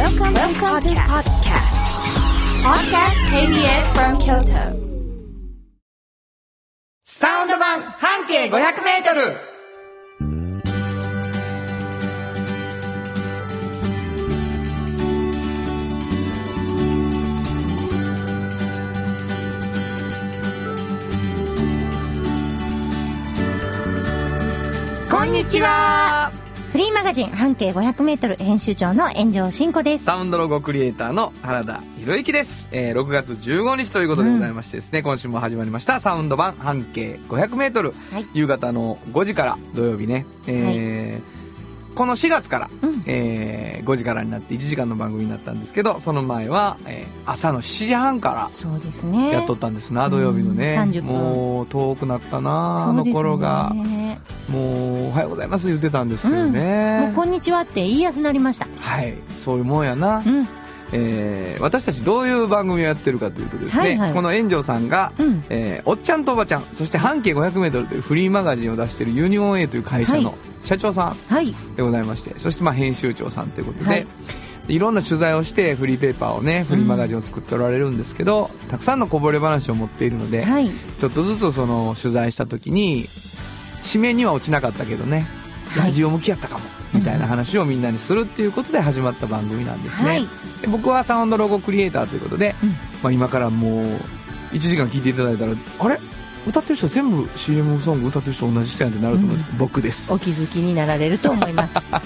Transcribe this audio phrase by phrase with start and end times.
[0.00, 1.76] Welcome, Welcome to podcast.
[2.64, 4.64] Podcast KBS from Kyoto.
[7.04, 9.36] サウンド版半径500メートル
[25.10, 26.39] こんにちは
[26.70, 30.04] フリーマガジン半径500メートル編集長の炎上真子です。
[30.04, 32.68] サウンドロゴクリエイターの原田博之です。
[32.70, 38.26] えー、6月15日ということでございましてですね、今週も始まりましたサウンド版半径500メートル、はい。
[38.34, 41.39] 夕方の5時から土曜日ね、えー
[41.94, 49.30] この4月から、うんえー5時からになって1時間の番組になったんですけど、その前は、えー朝の7時半からそうですね。
[49.30, 50.74] やっとったんですな、土曜日のね。
[50.78, 53.72] うん30分もう遠くなったな、あの頃が。
[54.48, 57.14] もう、おはようございます言ってたんですけどもねう。
[57.14, 58.66] こんにちはって言いやすなりました。
[58.80, 60.18] はい、そういうもんやな。
[60.18, 60.48] うん。
[60.92, 71.54] えー私たちどういう番組をやってるかというとですね、はいはいこの炎上さんが、うんえーおっちゃんとおばちゃんそして半径 500m というフリーマガジンを出しているユニオン A という会社のはい社長さんはい。
[71.76, 74.06] でございましてそしてまあ編集長さんということで、はい
[74.68, 80.70] い、ろんな取材をしてフリーペーパーをねフリーマガジンを作っておられるんですけど、たくさんのこぼれ話を持っているので、はい。
[80.70, 83.08] ちょっとずつその取材した時に
[83.90, 85.26] 紙面には落ちなかったけどね
[85.66, 90.28] はいラジオ向きやったかも、みたいな話をみんなにするっていうことで始まった番組なんですね、はい。
[90.60, 93.86] で僕はサウンドロゴクリエイターということで、うんまあ、今からもう
[94.52, 96.00] 1時間聞いていただいたらあれ？
[96.46, 101.74] 歌ってる人全部 CM ソング歌ってる人同じ人やんってなると思うんです、僕ですお、気づきになられると思います。
[101.90, 102.02] はい。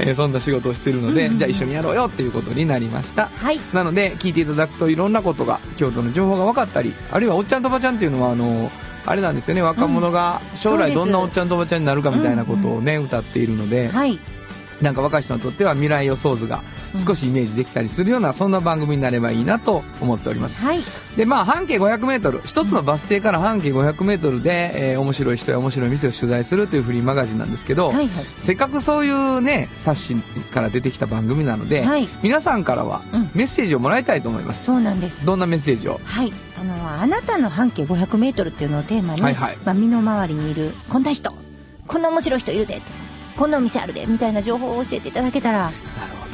[0.00, 3.60] えーそんな仕事をしてるので、うんうんうんじゃあ一緒にやろうよっていうことになりましたはい。
[3.72, 8.72] なので聞いていただくといろんなことが京都の情報が分かったりあるいはおっちゃんとおばちゃんっていうのはあの
[9.06, 14.18] あれなんですよね若者が将来どんなおっちゃんとおばちゃんになるかみたいなことをね、歌っているので、はい。
[14.82, 16.62] なんか若い人にとっては未来予想図が
[16.96, 20.66] 少しイメージできたりするような、そんな番組になればいいなと思っております。
[20.66, 20.80] はい。
[21.16, 27.96] で、まあ、半径500メートル、一つのバス停から半径500メートルで、えー面白い人や面白い店を取材するというフリーマガジンなんですけど、はい。
[27.96, 28.08] はい。
[28.38, 30.14] せっかくそういうね、冊子
[30.52, 34.64] から出てきた番組なので、はい皆さんからはうんメッセージをもらいたいと思います。
[34.64, 35.24] そうなんです。
[35.24, 36.00] どんなメッセージを？
[36.04, 36.32] はい。
[36.60, 41.32] あの、あなたの半径500メートルっていうのをテーマに、はいはいまあ、身の回りにいる、こんな人、
[41.86, 42.80] こんな面白い人いるで、と
[43.42, 45.74] こんなお店あるで、みたいな情報を教えていただけたら、なる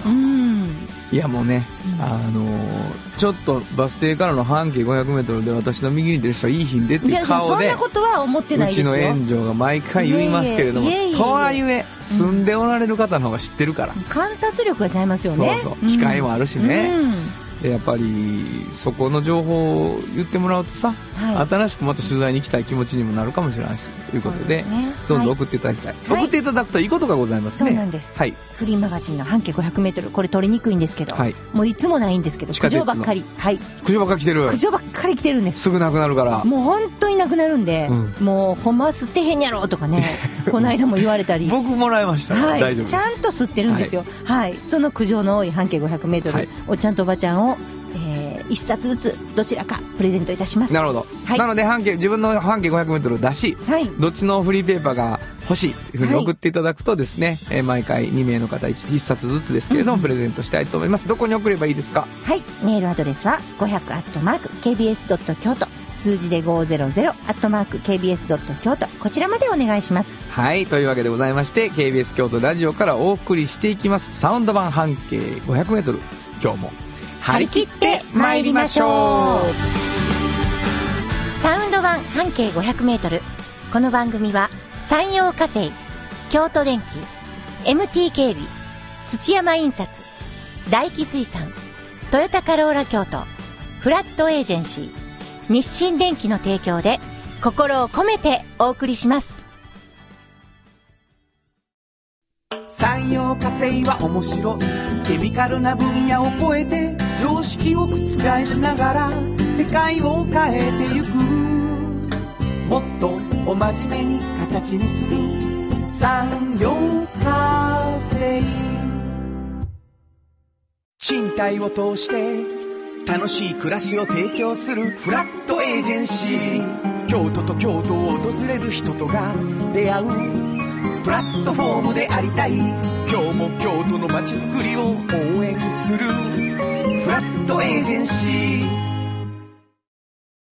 [0.05, 0.89] ほうん。
[1.11, 2.05] いやもうね、うん。
[2.05, 8.95] あのーちょっとバス停からの半径500メートルで私の右に出る人はいい日に出って顔でんな、ことは思ってないうですよ。
[8.95, 15.61] ちの炎上が毎回言いますけれどもとはいえ住んでおられる方の方が知ってるから、観察力がちゃいますよね。
[15.63, 15.89] そうそう。
[15.89, 16.91] 機会もあるしね。
[16.93, 21.49] うんでやっぱりそこの情報を言ってもらうとさ、はい。
[21.49, 26.23] 新しくまた取材に行きたい気持ちにもなるかもしれないしということでねはいどんどん送っていただきたい、はい。
[26.23, 27.71] 送っていただくといいことがございますね。
[27.71, 28.17] そうなんです。
[28.17, 28.37] はい。
[28.55, 31.35] フリーマガジンの半径500メートル、これ取りにくいんですけど、はい。
[31.53, 33.25] もういつもないんですけど、苦情ばっかり。
[33.37, 33.59] はい。
[33.59, 34.49] 苦情ばっか来てる。
[34.49, 35.61] 苦情ばっかり来てるんです。
[35.61, 36.45] すぐなくなるから。
[36.45, 37.89] もう本当になくなるんで、
[38.21, 40.05] うもうほんまは吸ってへんやろとかね、
[40.51, 41.49] この間も言われたり。
[41.49, 42.91] 僕もらいました、はい、大丈夫です。
[42.91, 44.05] ちゃんと吸ってるんですよ。
[44.25, 44.55] はい。
[44.67, 46.49] その苦情の多い半径500メートル、はい。
[46.67, 47.48] おっちゃんとおばちゃんを、
[47.95, 50.73] えー、一冊ずつどちらかプレゼントいたします。
[50.73, 51.39] なるほど、はい。
[51.39, 53.87] なので半径自分の半径 500m を出しはい。
[53.99, 61.09] どっちのフリーペーパーが欲しいというふうに送っていただくとですね、えー毎回2名の方 1, 冊ずつですけれども、うんプレゼントしたいと思います。
[61.09, 62.07] どこに送ればいいですか？
[62.23, 62.43] はい。
[62.63, 65.67] メールアドレスは500アットマーク KBS ドット京都。
[65.95, 68.87] 数字で500アットマーク KBS ドット京都。
[69.01, 70.11] こちらまでお願いします。
[70.31, 70.67] はい。
[70.67, 74.11] というわけでございまして KBS 京都ラジオからお送りしていきます。
[74.13, 75.99] サウンド版半径 500m
[76.43, 76.71] 今日も
[77.21, 79.89] 張り切って参りましょう
[81.43, 83.23] サウンド版半径500メートル。
[83.73, 84.51] この番組は
[84.83, 85.71] 山陽火星、
[86.31, 86.87] 京都電機、
[87.65, 88.49] MT 警備、
[89.07, 90.03] 土山印刷、
[90.71, 91.53] 大気水産、
[92.11, 93.19] トヨタカローラ京都、
[93.81, 94.93] フラットエージェンシー、
[95.49, 96.99] 日清電機の提供で
[97.43, 99.47] 心を込めてお送りします。
[102.67, 104.59] 産業化成は面白い
[105.07, 107.97] ケミカルな分野を超えて常識を覆
[108.45, 109.11] しながら
[109.57, 111.09] 世界を変えてゆく。
[112.69, 113.09] もっと
[113.45, 115.17] お真面目に形にする。
[115.89, 116.73] 産業
[117.25, 118.43] 化成。
[120.99, 122.45] 賃貸を通して
[123.07, 124.91] 楽しい暮らしを提供する。
[124.91, 127.07] フラットエージェンシー。
[127.07, 129.33] 京都と京都を訪れる人とが
[129.75, 130.68] 出会う。
[131.05, 132.53] プラットフォームでありたい。
[132.53, 132.69] 今
[133.09, 135.99] 日も京都の街づくりを応援する。
[135.99, 138.63] フラットエージェンシー。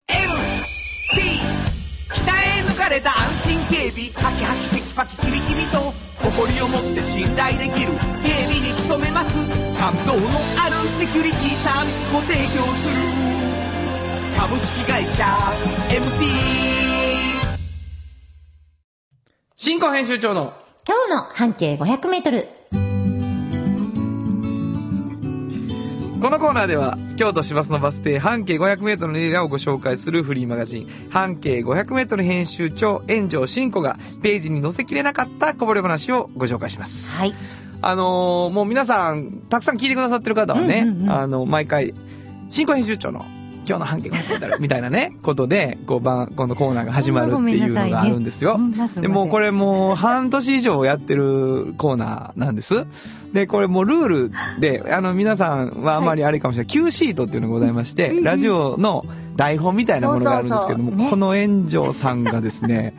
[0.08, 1.20] MT
[2.12, 4.10] 北へ抜かれた安心警備。
[4.14, 5.92] ハキハキテキパキキビキビと。
[6.22, 7.92] 誇りを持って信頼できる。
[8.22, 9.34] 警備に努めます。
[9.78, 10.14] 感動
[12.12, 12.94] ご提供する。
[14.38, 15.24] 株式会社
[15.88, 17.01] MT
[19.64, 20.54] 新婚編集長の
[20.84, 22.48] 今日の半径500メートル。
[26.20, 37.16] このコーナーでは京都市バスのバス停半径 500m のエリアをご紹介するフリーマガジン半径 500m 編集長炎上真子がページに載せきれなかったこぼれ話をご紹介します。
[37.16, 37.34] はい。
[37.82, 41.94] あのーもう皆さんたくさん聞いてくださってる方はね、うんうんうんあの毎回
[42.50, 43.24] 新婚編集長の
[43.66, 48.58] 今日の半径 500m みたいなねことでこう番このコーナーが始まるっていうのがあるんですよ。
[49.00, 52.86] でもうこれ、れもう半年以上やってるコーナーなんです。
[53.32, 59.04] で、これもうルールで、あの皆さんはあまりあれかもしれない、Q シートっていうのがございまして、ラジオの
[59.36, 62.94] 台本みたいなものがあるんですけども、この炎上さんがですね、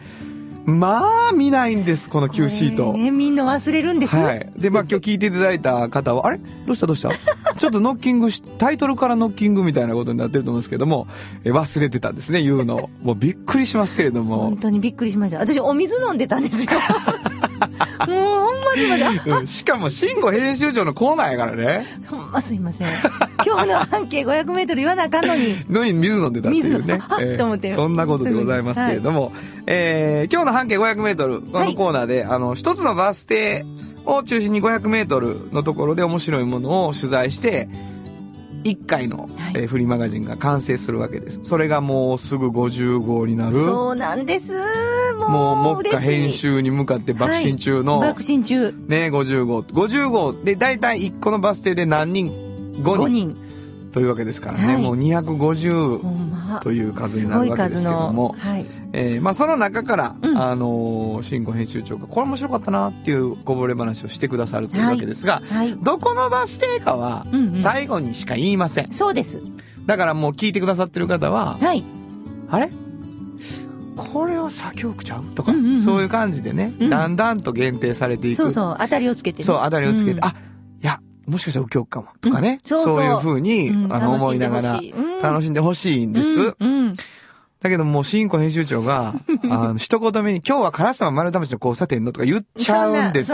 [0.66, 2.94] まあ見ないんです、この Q シート。
[2.94, 4.16] ね、みんな忘れるんです。
[4.16, 4.50] はい。
[4.58, 6.40] で、まあ今日聞いていただいた方は、あれ？
[6.66, 7.10] どうしたどうした？
[7.60, 11.08] ちょっとノッキングし、タイトルからノッキングみたいなことになってると思うんですけども、
[11.44, 12.90] え忘れてたんですね、言うの。
[13.02, 14.58] もうびっくりしますけれども本。
[14.58, 15.40] 当にびっくりしました。
[15.40, 16.70] 私、お水飲んでたんですよ。
[18.08, 21.86] もう、ほんまにまで、あうんしかも、慎吾編集長のコーナーやからね。
[22.08, 22.88] ほんますいません。
[23.46, 25.56] 今日の半径500メートル言わなあかんのに。
[25.70, 26.94] のに水飲んでたっていうね水。
[26.94, 29.32] あっと思ってそんなことでございますけれども、
[29.68, 33.66] えー今日の半径500メートル、このコーナーで、あの、一つのバス停
[34.06, 37.68] を中心に500メートルのところで面白いものを取材して、
[38.64, 41.40] 1回の、はいえーフリーマガジンが完成するわけです。
[41.44, 43.54] それがもうすぐ50号になる。
[43.64, 44.54] そうなんです。
[45.14, 48.72] もう、もう、目下編集に向かって爆心中の、爆心中。
[48.88, 49.62] ね、50号。
[49.62, 53.54] 50号で、大体1個のバス停で何人 ?5 5人人。
[53.94, 54.74] というわけですからね。
[54.74, 56.60] はいもう250ほんま。
[56.62, 58.36] という数すになるわけですけども。。
[58.38, 58.66] はい。
[58.92, 65.76] えーまあその中から、うんあのー、新語編集長が、これ面白かったなっていうこぼれ話をしてくださるというわけですが、はい。
[65.76, 68.92] どこのバス停かはうんうん、最後にしか言いません。
[68.92, 69.40] そうです。
[69.86, 71.84] だからもう聞いてくださってる方は、はい。
[72.50, 72.72] あれ？
[73.96, 75.26] これは左京区ちゃう？
[75.36, 78.36] とか、うんうんうんそういう感じでね、うんだんだんと限定されていく。
[78.36, 79.44] そうそう、当たりをつけてね。
[79.46, 80.36] そう、当たりをつけて、うんあ、
[80.82, 84.80] いや、もしかしたら右京区かも、とかね、うんそうそういうふうに、うんあの、思いながら
[85.22, 86.40] 楽しんでほしいうんです。
[86.40, 86.56] うん。
[86.60, 86.94] うん
[87.62, 89.16] だけどもう、新子編集長が、
[89.50, 93.34] あの、一言目に、今日は烏丸丸太町の交差点のとか言っちゃうんです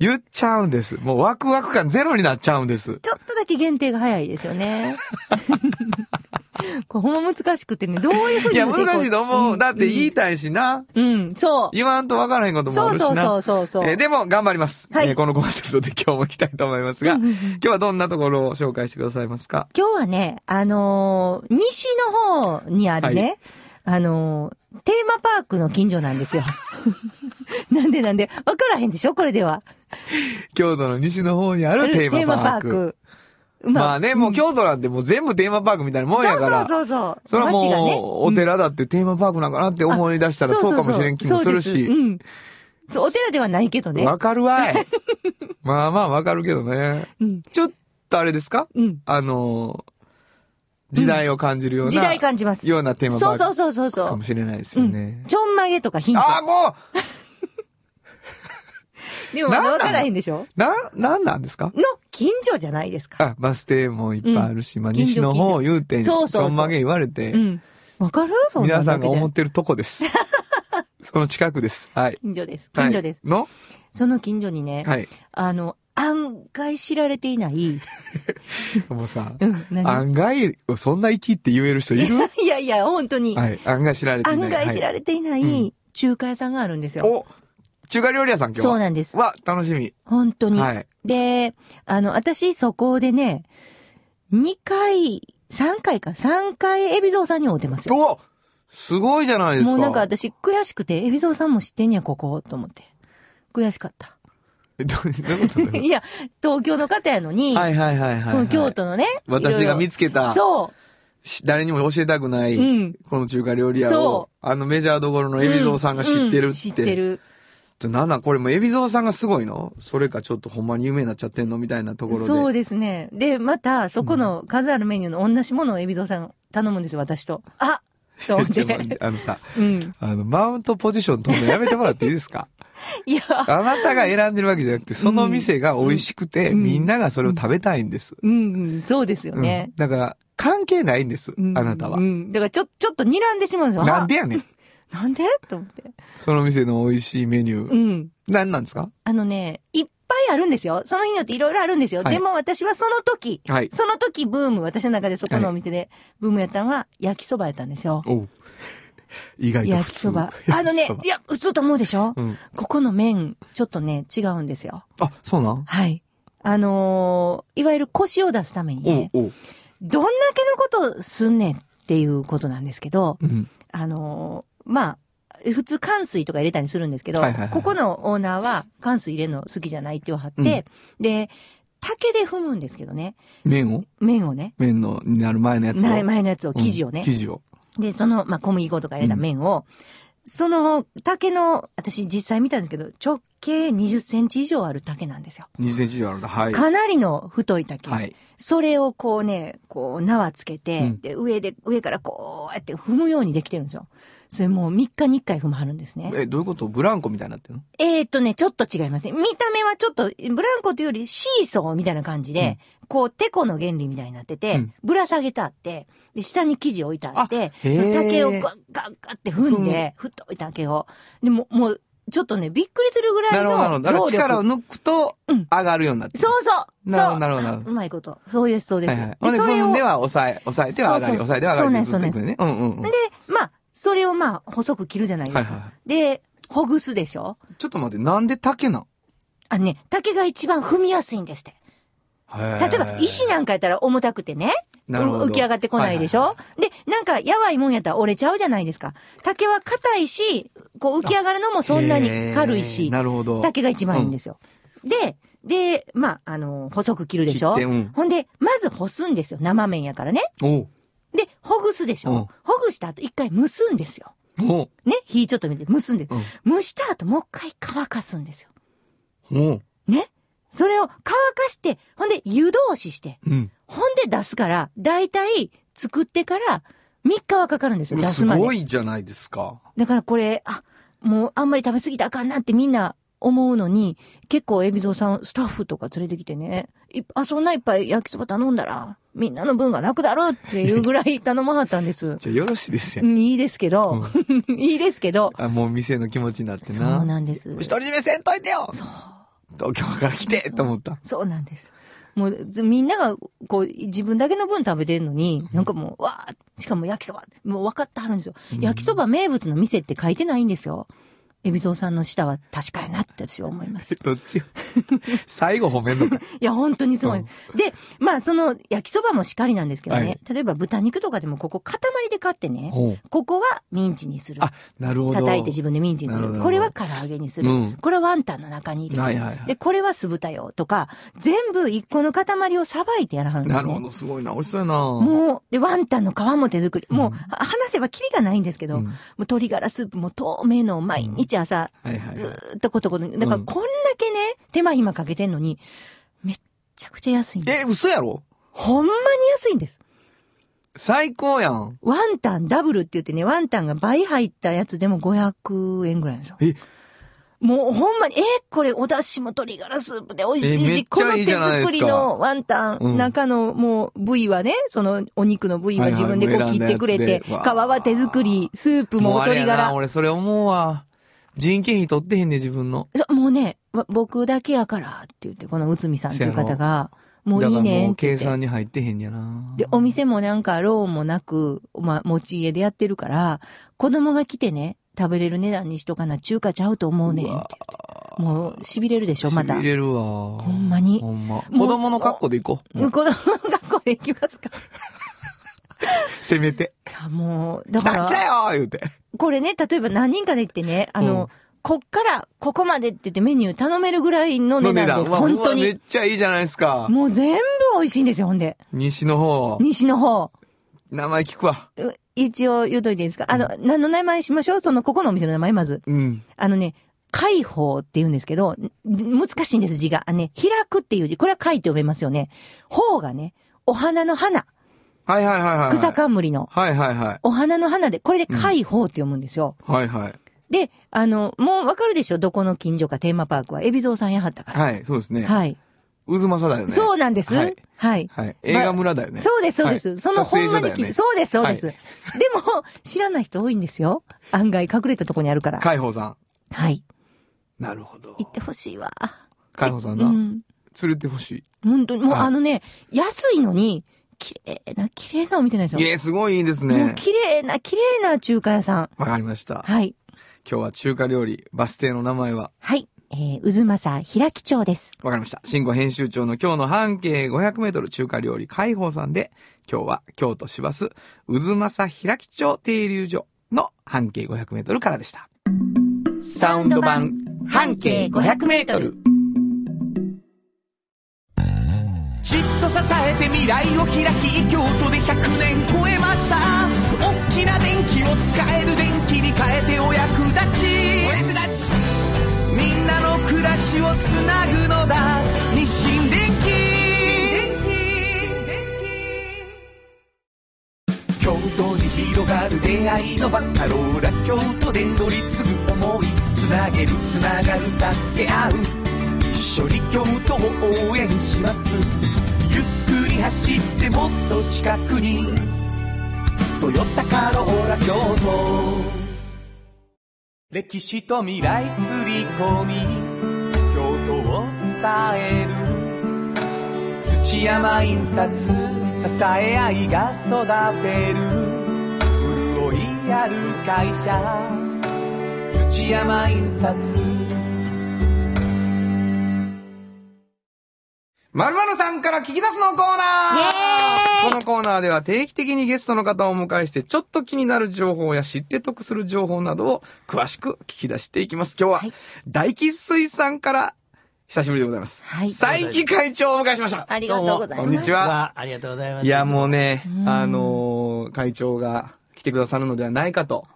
[0.00, 0.96] 言っちゃうんです。
[1.00, 2.98] もうワクワク感ゼロになっちゃうんです。
[3.00, 4.96] ちょっとだけ限定が早いですよね。
[6.88, 9.56] これほんま難しくてね、どういうふうにいや、難しいと思う。
[9.56, 10.84] んだって言いたいしな。
[10.94, 11.70] うん、そう。
[11.72, 13.06] 言わんとわからへんこともあるしな。
[13.06, 13.90] そうそうそうそうそう。
[13.90, 14.88] えーでも、頑張ります。
[14.92, 19.68] はいえーこのコンセプトで今日も行きたいと思いますが、うんうんうん今日はどんなところを紹介してくださいますか？
[19.76, 23.38] 今日はね、あのー西の方にあるね、
[23.84, 26.42] あのーテーマパークの近所なんですよ。
[27.72, 29.14] なんでなんで、わからへんでしょ？
[29.14, 29.62] これでは。
[30.54, 32.96] 京都の西の方にあるテーマパーク。
[33.66, 36.66] まあね、もう京都なんてもう全部テーマパークみたいなもんやから。
[36.66, 37.28] そうそうそうそう。
[37.28, 41.88] それはもう、お寺だってテーマパークなんかなって思い出したらあそうかもしれん気もするし。
[42.90, 44.04] そうお寺ではないけどね。
[44.04, 44.86] わかるわい。
[45.64, 47.06] まあまあわかるけどね。
[47.20, 47.42] うん。
[47.42, 47.70] ちょっ
[48.08, 48.68] とあれですか？
[48.76, 48.98] うん。
[49.04, 52.68] あのー、時代を感じるような、時代感じます。
[52.68, 54.04] ようなテーマそうそうパーそうそうそう。
[54.04, 55.24] クかもしれないですよね。
[55.26, 56.20] ちょんまげとかヒント。
[56.20, 56.76] ああ、も
[59.34, 60.46] でもわからへんでしょ？
[60.56, 61.66] うな、なんなんですか？
[61.74, 63.16] の近所じゃないですか。
[63.22, 67.62] あ、バス停もいっぱいあるし、まあ西の方言うて、ちそうそうそうょんまげ言われてう、ん。
[67.98, 68.32] わかる？
[68.50, 70.04] そ皆さんが思っってるとこです。
[71.02, 71.90] その近くです。
[71.94, 72.18] はい。
[72.20, 72.70] 近所です。
[72.74, 73.20] 近所です。
[73.24, 73.48] はいの？
[73.92, 75.08] その近所にね、はい。
[75.32, 77.80] あの、案外知られていない。
[78.90, 79.88] もうさ、うん、何？
[79.90, 82.16] 案外、そんな息って言える人いる？
[82.42, 83.34] いやいや、本当に。
[83.36, 83.58] はい。
[83.64, 84.44] 案外知られていない。
[84.44, 87.06] 案外知られていなはいい中華屋さんがあるんですよ。
[87.06, 87.26] お
[87.88, 88.62] 中華料理屋さん今日は？
[88.72, 89.16] そうなんです。
[89.16, 89.94] わ、楽しみ。
[90.04, 90.60] 本当に。
[90.60, 90.86] はい。
[91.04, 93.44] で、あの、私そこでね、
[94.32, 97.96] 2回、3回か、3回エビゾウさんに会うてますよ。
[97.96, 98.20] お
[98.68, 99.70] すごいじゃないですか。
[99.72, 102.82] もうなんか私悔しくて、エビゾウさんも知ってんや、ここ、と思って。
[103.54, 104.16] 悔しかった。
[104.78, 105.76] えどういうこと？
[105.78, 106.02] いや、
[106.42, 108.48] 東京の方やのに、はいはいはいはい、このはい。
[108.48, 110.72] 京都のね、私が見つけた、そ
[111.22, 112.60] し誰にも教えたくない、う。
[112.60, 112.94] うん。
[113.08, 116.46] この中華料理屋をそ、あのメジャーどころの海老蔵さんが知ってるって。
[116.46, 117.20] うん知ってる。
[117.78, 119.74] ちょなんなんこれも海老蔵さんがすごいの？
[119.78, 121.58] それかちょっとほんまに有名になっちゃってんの？
[121.58, 122.26] みたいなところで。
[122.26, 123.10] そうですね。
[123.12, 127.42] で、また、そこの数あるメニューの同じものをエビゾウさん頼むんですよ、私と。
[127.58, 127.82] あ
[128.26, 128.64] と思って。
[129.00, 129.92] あのさ、うん。
[130.00, 132.48] あの、マウントポジション取るのやめてもらっていいですか？
[133.04, 138.16] いや、あなたが選んでるわけじゃなくて、その店が美味しくて、うんみんながそれを食べたいんです。
[138.22, 139.72] うん、うん、そうですようんね。
[139.76, 142.00] だから、関係ないんです、うんあなたはう。
[142.00, 142.32] ん。
[142.32, 143.86] だから、ちょ、ちょっと睨んでしまうんですよ。
[143.86, 144.44] なんでやねん。
[144.92, 145.24] あなんで？
[145.48, 145.84] と思って。
[146.20, 147.70] その店の美味しいメニュー。
[147.70, 148.08] うん。
[148.28, 148.90] 何なんですか？
[149.04, 150.82] あのね、一ぱいあるんですよ。
[150.86, 152.02] その日によっていろいろあるんですよ。
[152.02, 153.70] はいでも私はその時、はい。
[153.72, 155.90] その時ブーム、私の中でそこのお店で
[156.20, 158.02] ブームやったのは焼きそばやったんですよ。
[158.06, 158.28] おう
[159.38, 159.88] 意外と普通。
[159.88, 160.32] 焼きそば。
[160.48, 162.38] あのねいや、普通と思うでしょ、うん。
[162.54, 164.84] ここの麺、ちょっとね、違うんですよ。
[165.00, 165.64] あ、そうなん？
[165.64, 166.02] はい。
[166.42, 169.32] あのーいわゆる腰を出すためにね、おうおう。
[169.82, 170.10] どんだ
[170.70, 173.50] けのことすんねんっていうことなんですけど、うん。
[173.72, 174.98] あのーまあ、
[175.44, 180.64] 普通乾水とか入れたりするんですけど、はいはいはいここのオーナーは乾水入れるの好きじゃないって言わはって、
[181.00, 181.30] で、
[181.80, 183.84] 竹で踏むんですけどね、麺を？
[184.00, 185.88] 麺をね、麺の、になる前のやつを？
[185.88, 187.42] 前前のやつを、生地をね、うん生地を。
[187.78, 189.66] で、その、まあ、小麦粉とか入れた麺を、
[190.24, 195.46] その竹の、私実際見たんですけど、直径20センチ以上ある竹なんですよ。
[195.60, 196.28] 2センチ以上あるんだ。
[196.28, 196.52] はい。
[196.52, 197.88] かなりの太い竹。
[197.90, 198.16] はい。
[198.38, 203.86] それをこうね、こう縄つけて、うんで、上で、上からこうやって踏むようにできてるんですよ。
[204.28, 206.10] それもう3日に1回踏まはるんですね。
[206.14, 206.68] え、どういうこと？
[206.68, 207.62] ブランコみたいになってるの？
[207.78, 209.12] えーっとね、ちょっと違いますね。
[209.12, 220.86] 見た目はちょっと、ブランコというよりシーソーみたいな感じで、こう、テコの原理みたいになってて、うんぶら下げてあって、で、下に生地置いてあって、竹をガッガッガッって踏んで、太い竹を。
[221.22, 221.80] でも、もう、
[222.10, 224.16] ちょっとね、びっくりするぐらないるほど、なるほのど。
[224.16, 224.52] だから労力。
[224.52, 226.32] 力を抜くとうん、上がるようになってうそう
[226.88, 227.70] なるほど、そうなるほどなるほど。
[227.72, 228.18] うまいこと。
[228.28, 228.90] そうです、そうです。
[228.90, 229.32] はいはい。
[229.32, 231.86] で、それを踏んでは抑え、抑えては上がり、そうそう抑えては上がり。
[231.86, 232.36] そうなんですずっといくね。
[232.38, 232.82] うんうんうん。
[232.82, 232.88] で、
[233.26, 233.50] まあ、
[233.86, 235.52] それをまあ、細く切るじゃないですか。
[235.52, 238.86] はいはで、ほぐすでしょちょっと待って、なんで竹なん？
[239.48, 241.54] あのね、竹が一番踏みやすいんですって。
[242.36, 244.52] 例えば、石なんかやったら重たくてね、
[244.88, 248.92] 浮き上がってこないでしょ、はいで、なんか、やわいもんやったら折れちゃうじゃないですか。
[249.22, 250.50] 竹は硬いし、
[250.80, 253.40] こう浮き上がるのもそんなに軽いへしー、なるほど。
[253.40, 254.40] 竹が一番いいんですよ。
[254.82, 259.38] で、で、まあ、あの、細く切るでしょうんほんで、まず干すんですよ。
[259.40, 260.22] 生麺やからね。
[260.42, 260.68] おう
[261.16, 264.12] で、ほぐすでしょ、うんほぐした後一回蒸すんですよ。
[264.38, 264.68] ね？
[265.04, 268.50] 火ちょっと見て蒸すんで、うん蒸した後もう一回乾かすんですよ。
[269.86, 270.10] ね？
[270.48, 273.50] それを乾かして、ほんで湯通しして、うん。
[273.66, 276.62] ほんで出すから、だいたい作ってから
[277.04, 278.40] 3日はかかるんですよ、出すまで。
[278.40, 279.60] すごいじゃないですか。
[279.76, 280.62] だからこれ、あ、
[281.00, 292.16] もうあんまり食べ過ぎたらあかんなってみんな思うのに、結構海老蔵さん、スタッフとか連れてきてね、いあ、そんないっぱい焼きそば頼んだら、みんなの分がなくなるっていうぐらい頼まはったんです。
[292.18, 293.08] じゃあよろしいですよう。
[293.08, 294.04] んいいですけど、
[294.46, 297.04] いいですけど、あ、もう店の気持ちになってそうな。
[297.04, 297.48] なんです。
[297.48, 298.86] 独り占めせんといてよそう。
[299.58, 300.98] 東京から来てと思った。
[301.02, 301.72] そうなんです。
[302.14, 303.16] もう、ずみんなが、
[303.48, 308.34] こう、自分だけの分食べてるのに、なんかもう、わーしかも焼きそば、もう分かってはるんですよ。
[308.60, 310.86] 焼きそば名物の店って書いてないんですよ。
[311.50, 313.96] 海老蔵さんの舌は確かやなって私は思います。
[314.02, 314.42] どっち
[315.26, 316.16] 最後褒めんのか。
[316.40, 317.18] いや、本当にすごい。
[317.18, 321.78] うんで、まあ、その、焼きそばもしかりなんですけどね、はい例えば豚肉とかでもここ塊
[322.10, 322.70] で買ってね。
[323.10, 324.42] ここはミンチにする。
[324.44, 325.14] あ、なるほど。
[325.14, 326.30] 叩いて自分でミンチにする。
[326.30, 327.50] なるこれは唐揚げにする。
[327.50, 329.02] うんこれはワンタンの中に入れる。
[329.02, 333.62] はいはいはいで、これは酢豚よとか、全部一個の塊をさばいてやらはるんですね。
[333.62, 334.32] なるほど、すごいな。
[334.32, 334.74] 美味しそうやな。
[334.74, 336.86] もう、で、ワンタンの皮も手作り。
[336.90, 342.16] もう、うんは話せばキリがないんですけど、うんもう鶏ガラスープも透明のを毎日朝、はいはいはい。
[342.16, 345.58] ずーっとことこと、だからこんだけね、手間暇かけてんのに、
[346.22, 346.36] めっ
[346.76, 347.58] ちゃくちゃ安いんです。
[347.60, 348.22] え、嘘やろ？
[348.52, 348.98] ほんまに
[349.32, 349.80] 安いんです。
[350.76, 351.78] 最高やん。
[351.80, 356.36] ワンタンダブルって言ってね、ワンタンが倍入ったやつでも500円ぐらいなんですよ。
[356.40, 356.54] え、
[357.40, 358.22] もうほんまに、え？
[358.50, 369.74] これお出汁も鶏ガラスープで美味しいし、この手作りのワンタン、うん中のもう部位はね、そのお肉の部位は自分でこう切ってくれて、皮は手作り、スープも鶏ガラ。
[369.74, 370.84] 俺それ思うわ。
[371.36, 372.88] 人件費取ってへんねん、自分の。
[372.94, 376.90] そうもうね、わ僕だけやからって言って、この内海さんっていう方が、
[377.24, 378.24] もういいねんって言って。
[378.24, 379.54] 算に入ってへんやな。
[379.56, 383.40] で、お店もなんかローンもなく、まあ、持ち家でやってるから、
[383.76, 388.22] 子供が来てね、食べれる値段にしとかな、中華ちゃうと思うねんって言って。
[388.22, 389.54] もう、痺れるでしょ、また。
[389.54, 390.38] 痺れるわ。
[390.38, 391.42] ほんまにほんま。
[391.42, 392.78] 子供の格好で行こう。
[392.78, 394.50] もう子供の学校で行きますか
[396.22, 396.72] せめて。
[396.88, 398.80] いや、もう、だから来たよ言うて。
[399.16, 401.28] これね、例えば何人かで行ってね、あの、うん
[401.66, 405.16] こっから、ここまでって言ってメニュー頼めるぐらいの値段です。
[405.16, 405.78] 本当にめっ。
[405.88, 406.86] ちゃいいじゃないですか。
[406.88, 407.40] もう全部
[407.80, 408.56] 美味しいんですよ、ほんで。
[408.72, 409.58] 西の方。
[409.60, 410.30] 西の方。
[410.92, 411.70] 名前聞くわ。
[411.76, 413.24] う一応言うといていいですか？
[413.26, 415.82] あの、何の名前しましょうその、ここのお店の名前、まず。
[415.88, 416.22] うん。
[416.36, 416.76] あのね、
[417.10, 418.70] 開放って言うんですけど、ん
[419.18, 420.04] 難しいんです、字が。
[420.06, 421.16] あのね、開くっていう字。
[421.16, 422.30] これは開って読めますよね。
[422.68, 423.34] 方がね、
[423.66, 424.46] お花の花。
[425.06, 425.76] はいはいはいはい。
[425.76, 426.48] 草冠の。
[426.52, 427.20] はいはいはい。
[427.22, 429.56] お花の花で、これで開放って読むんですよ。
[429.64, 430.12] はいはい。
[430.50, 432.18] で、あの、もうわかるでしょ？
[432.18, 433.62] どこの近所かテーマパークは。
[433.62, 434.60] 海老蔵さんやはったから。
[434.60, 435.24] はい、そうですね。
[435.24, 435.56] はい。
[436.06, 436.72] 渦政だよね。
[436.72, 437.34] そうなんです。
[437.34, 437.40] は
[437.76, 438.10] はいい。
[438.12, 438.36] はい。
[438.42, 439.20] 映画村だよね。
[439.20, 439.88] そうです、そうです。
[439.88, 441.66] はいそのほんまにねそうです、そうです。
[441.66, 441.78] はで
[442.34, 444.04] も、知らない人多いんですよ。
[444.30, 445.58] 案外隠れたとこにあるから。
[445.58, 446.16] 海宝さん。
[446.52, 446.84] はい。
[447.58, 448.14] なるほど。
[448.18, 448.90] 行ってほしいわ。
[449.56, 450.42] 海保さんな、うん。
[450.80, 451.44] 連れてほしい。
[451.64, 453.84] 本当に、もうはいあのね、安いのに、
[454.18, 455.86] 綺麗な、綺麗なお店なんですよ。
[455.86, 456.94] いえ、すごいいいですもうね。
[456.96, 458.90] 綺麗な、綺麗な中華屋さん。
[458.96, 459.62] わかりました。
[459.66, 459.94] はい。
[460.48, 462.50] 今日は中華料理、バス停の名前は？
[462.58, 462.88] はい。
[463.10, 464.90] えー、渦政平木町です。
[465.02, 465.40] わかりました。
[465.44, 469.30] 新語編集長の今日の半径500メートル中華料理海宝さんで、
[469.70, 470.90] 今日は京都市バス
[471.28, 475.28] 渦政平木町停留所の半径500メートルからでした。
[476.20, 477.12] サウンド版
[477.48, 478.96] 半径500メートル。
[482.26, 486.36] じっと支えて未来を開き京都で100年超えました。
[486.98, 490.66] 大きな電気を使える電気に変えてお役立ち。
[491.06, 491.76] お役立ち
[492.52, 495.22] みんなの暮らしをつなぐのだ。
[495.54, 496.50] 日清電気
[501.22, 508.48] 京都に広がる出会いのバカローラ京都で乗り継ぐ思いつなげるつながる助け合
[508.82, 508.85] う。
[509.56, 511.70] 緒に京都を応援します。
[512.50, 515.24] ゆっくり走ってもっと近くに
[516.60, 519.06] 「トヨタカローラ京都」
[520.52, 522.74] 歴史と未来すり込み。
[523.74, 524.74] 京都を伝
[525.14, 527.02] える。
[527.02, 528.46] 土山印刷。
[528.46, 528.52] 支
[529.22, 530.46] え合いが育
[530.82, 531.18] てる。
[532.54, 534.20] 潤いある会社。
[535.70, 537.55] 土山印刷。
[541.36, 551.54] まるまるさんから聞き出すのコーナーこのコーナーでは定期的にゲストの方をお迎えして、ちょっと気になる情報や知って得する情報などを詳しく聞き出していきます。
[551.60, 551.92] 今日は、はい
[552.26, 553.74] 大吉水さんから
[554.28, 555.04] 久しぶりでございます。
[555.04, 556.86] はい佐伯会長をお迎えしました。
[556.88, 557.66] ありがとうございます。
[557.66, 558.08] こんにちは。
[558.08, 559.06] わありがとうございます。
[559.06, 563.46] いや、もうねう、んあのー会長が来てくださるのではないかと、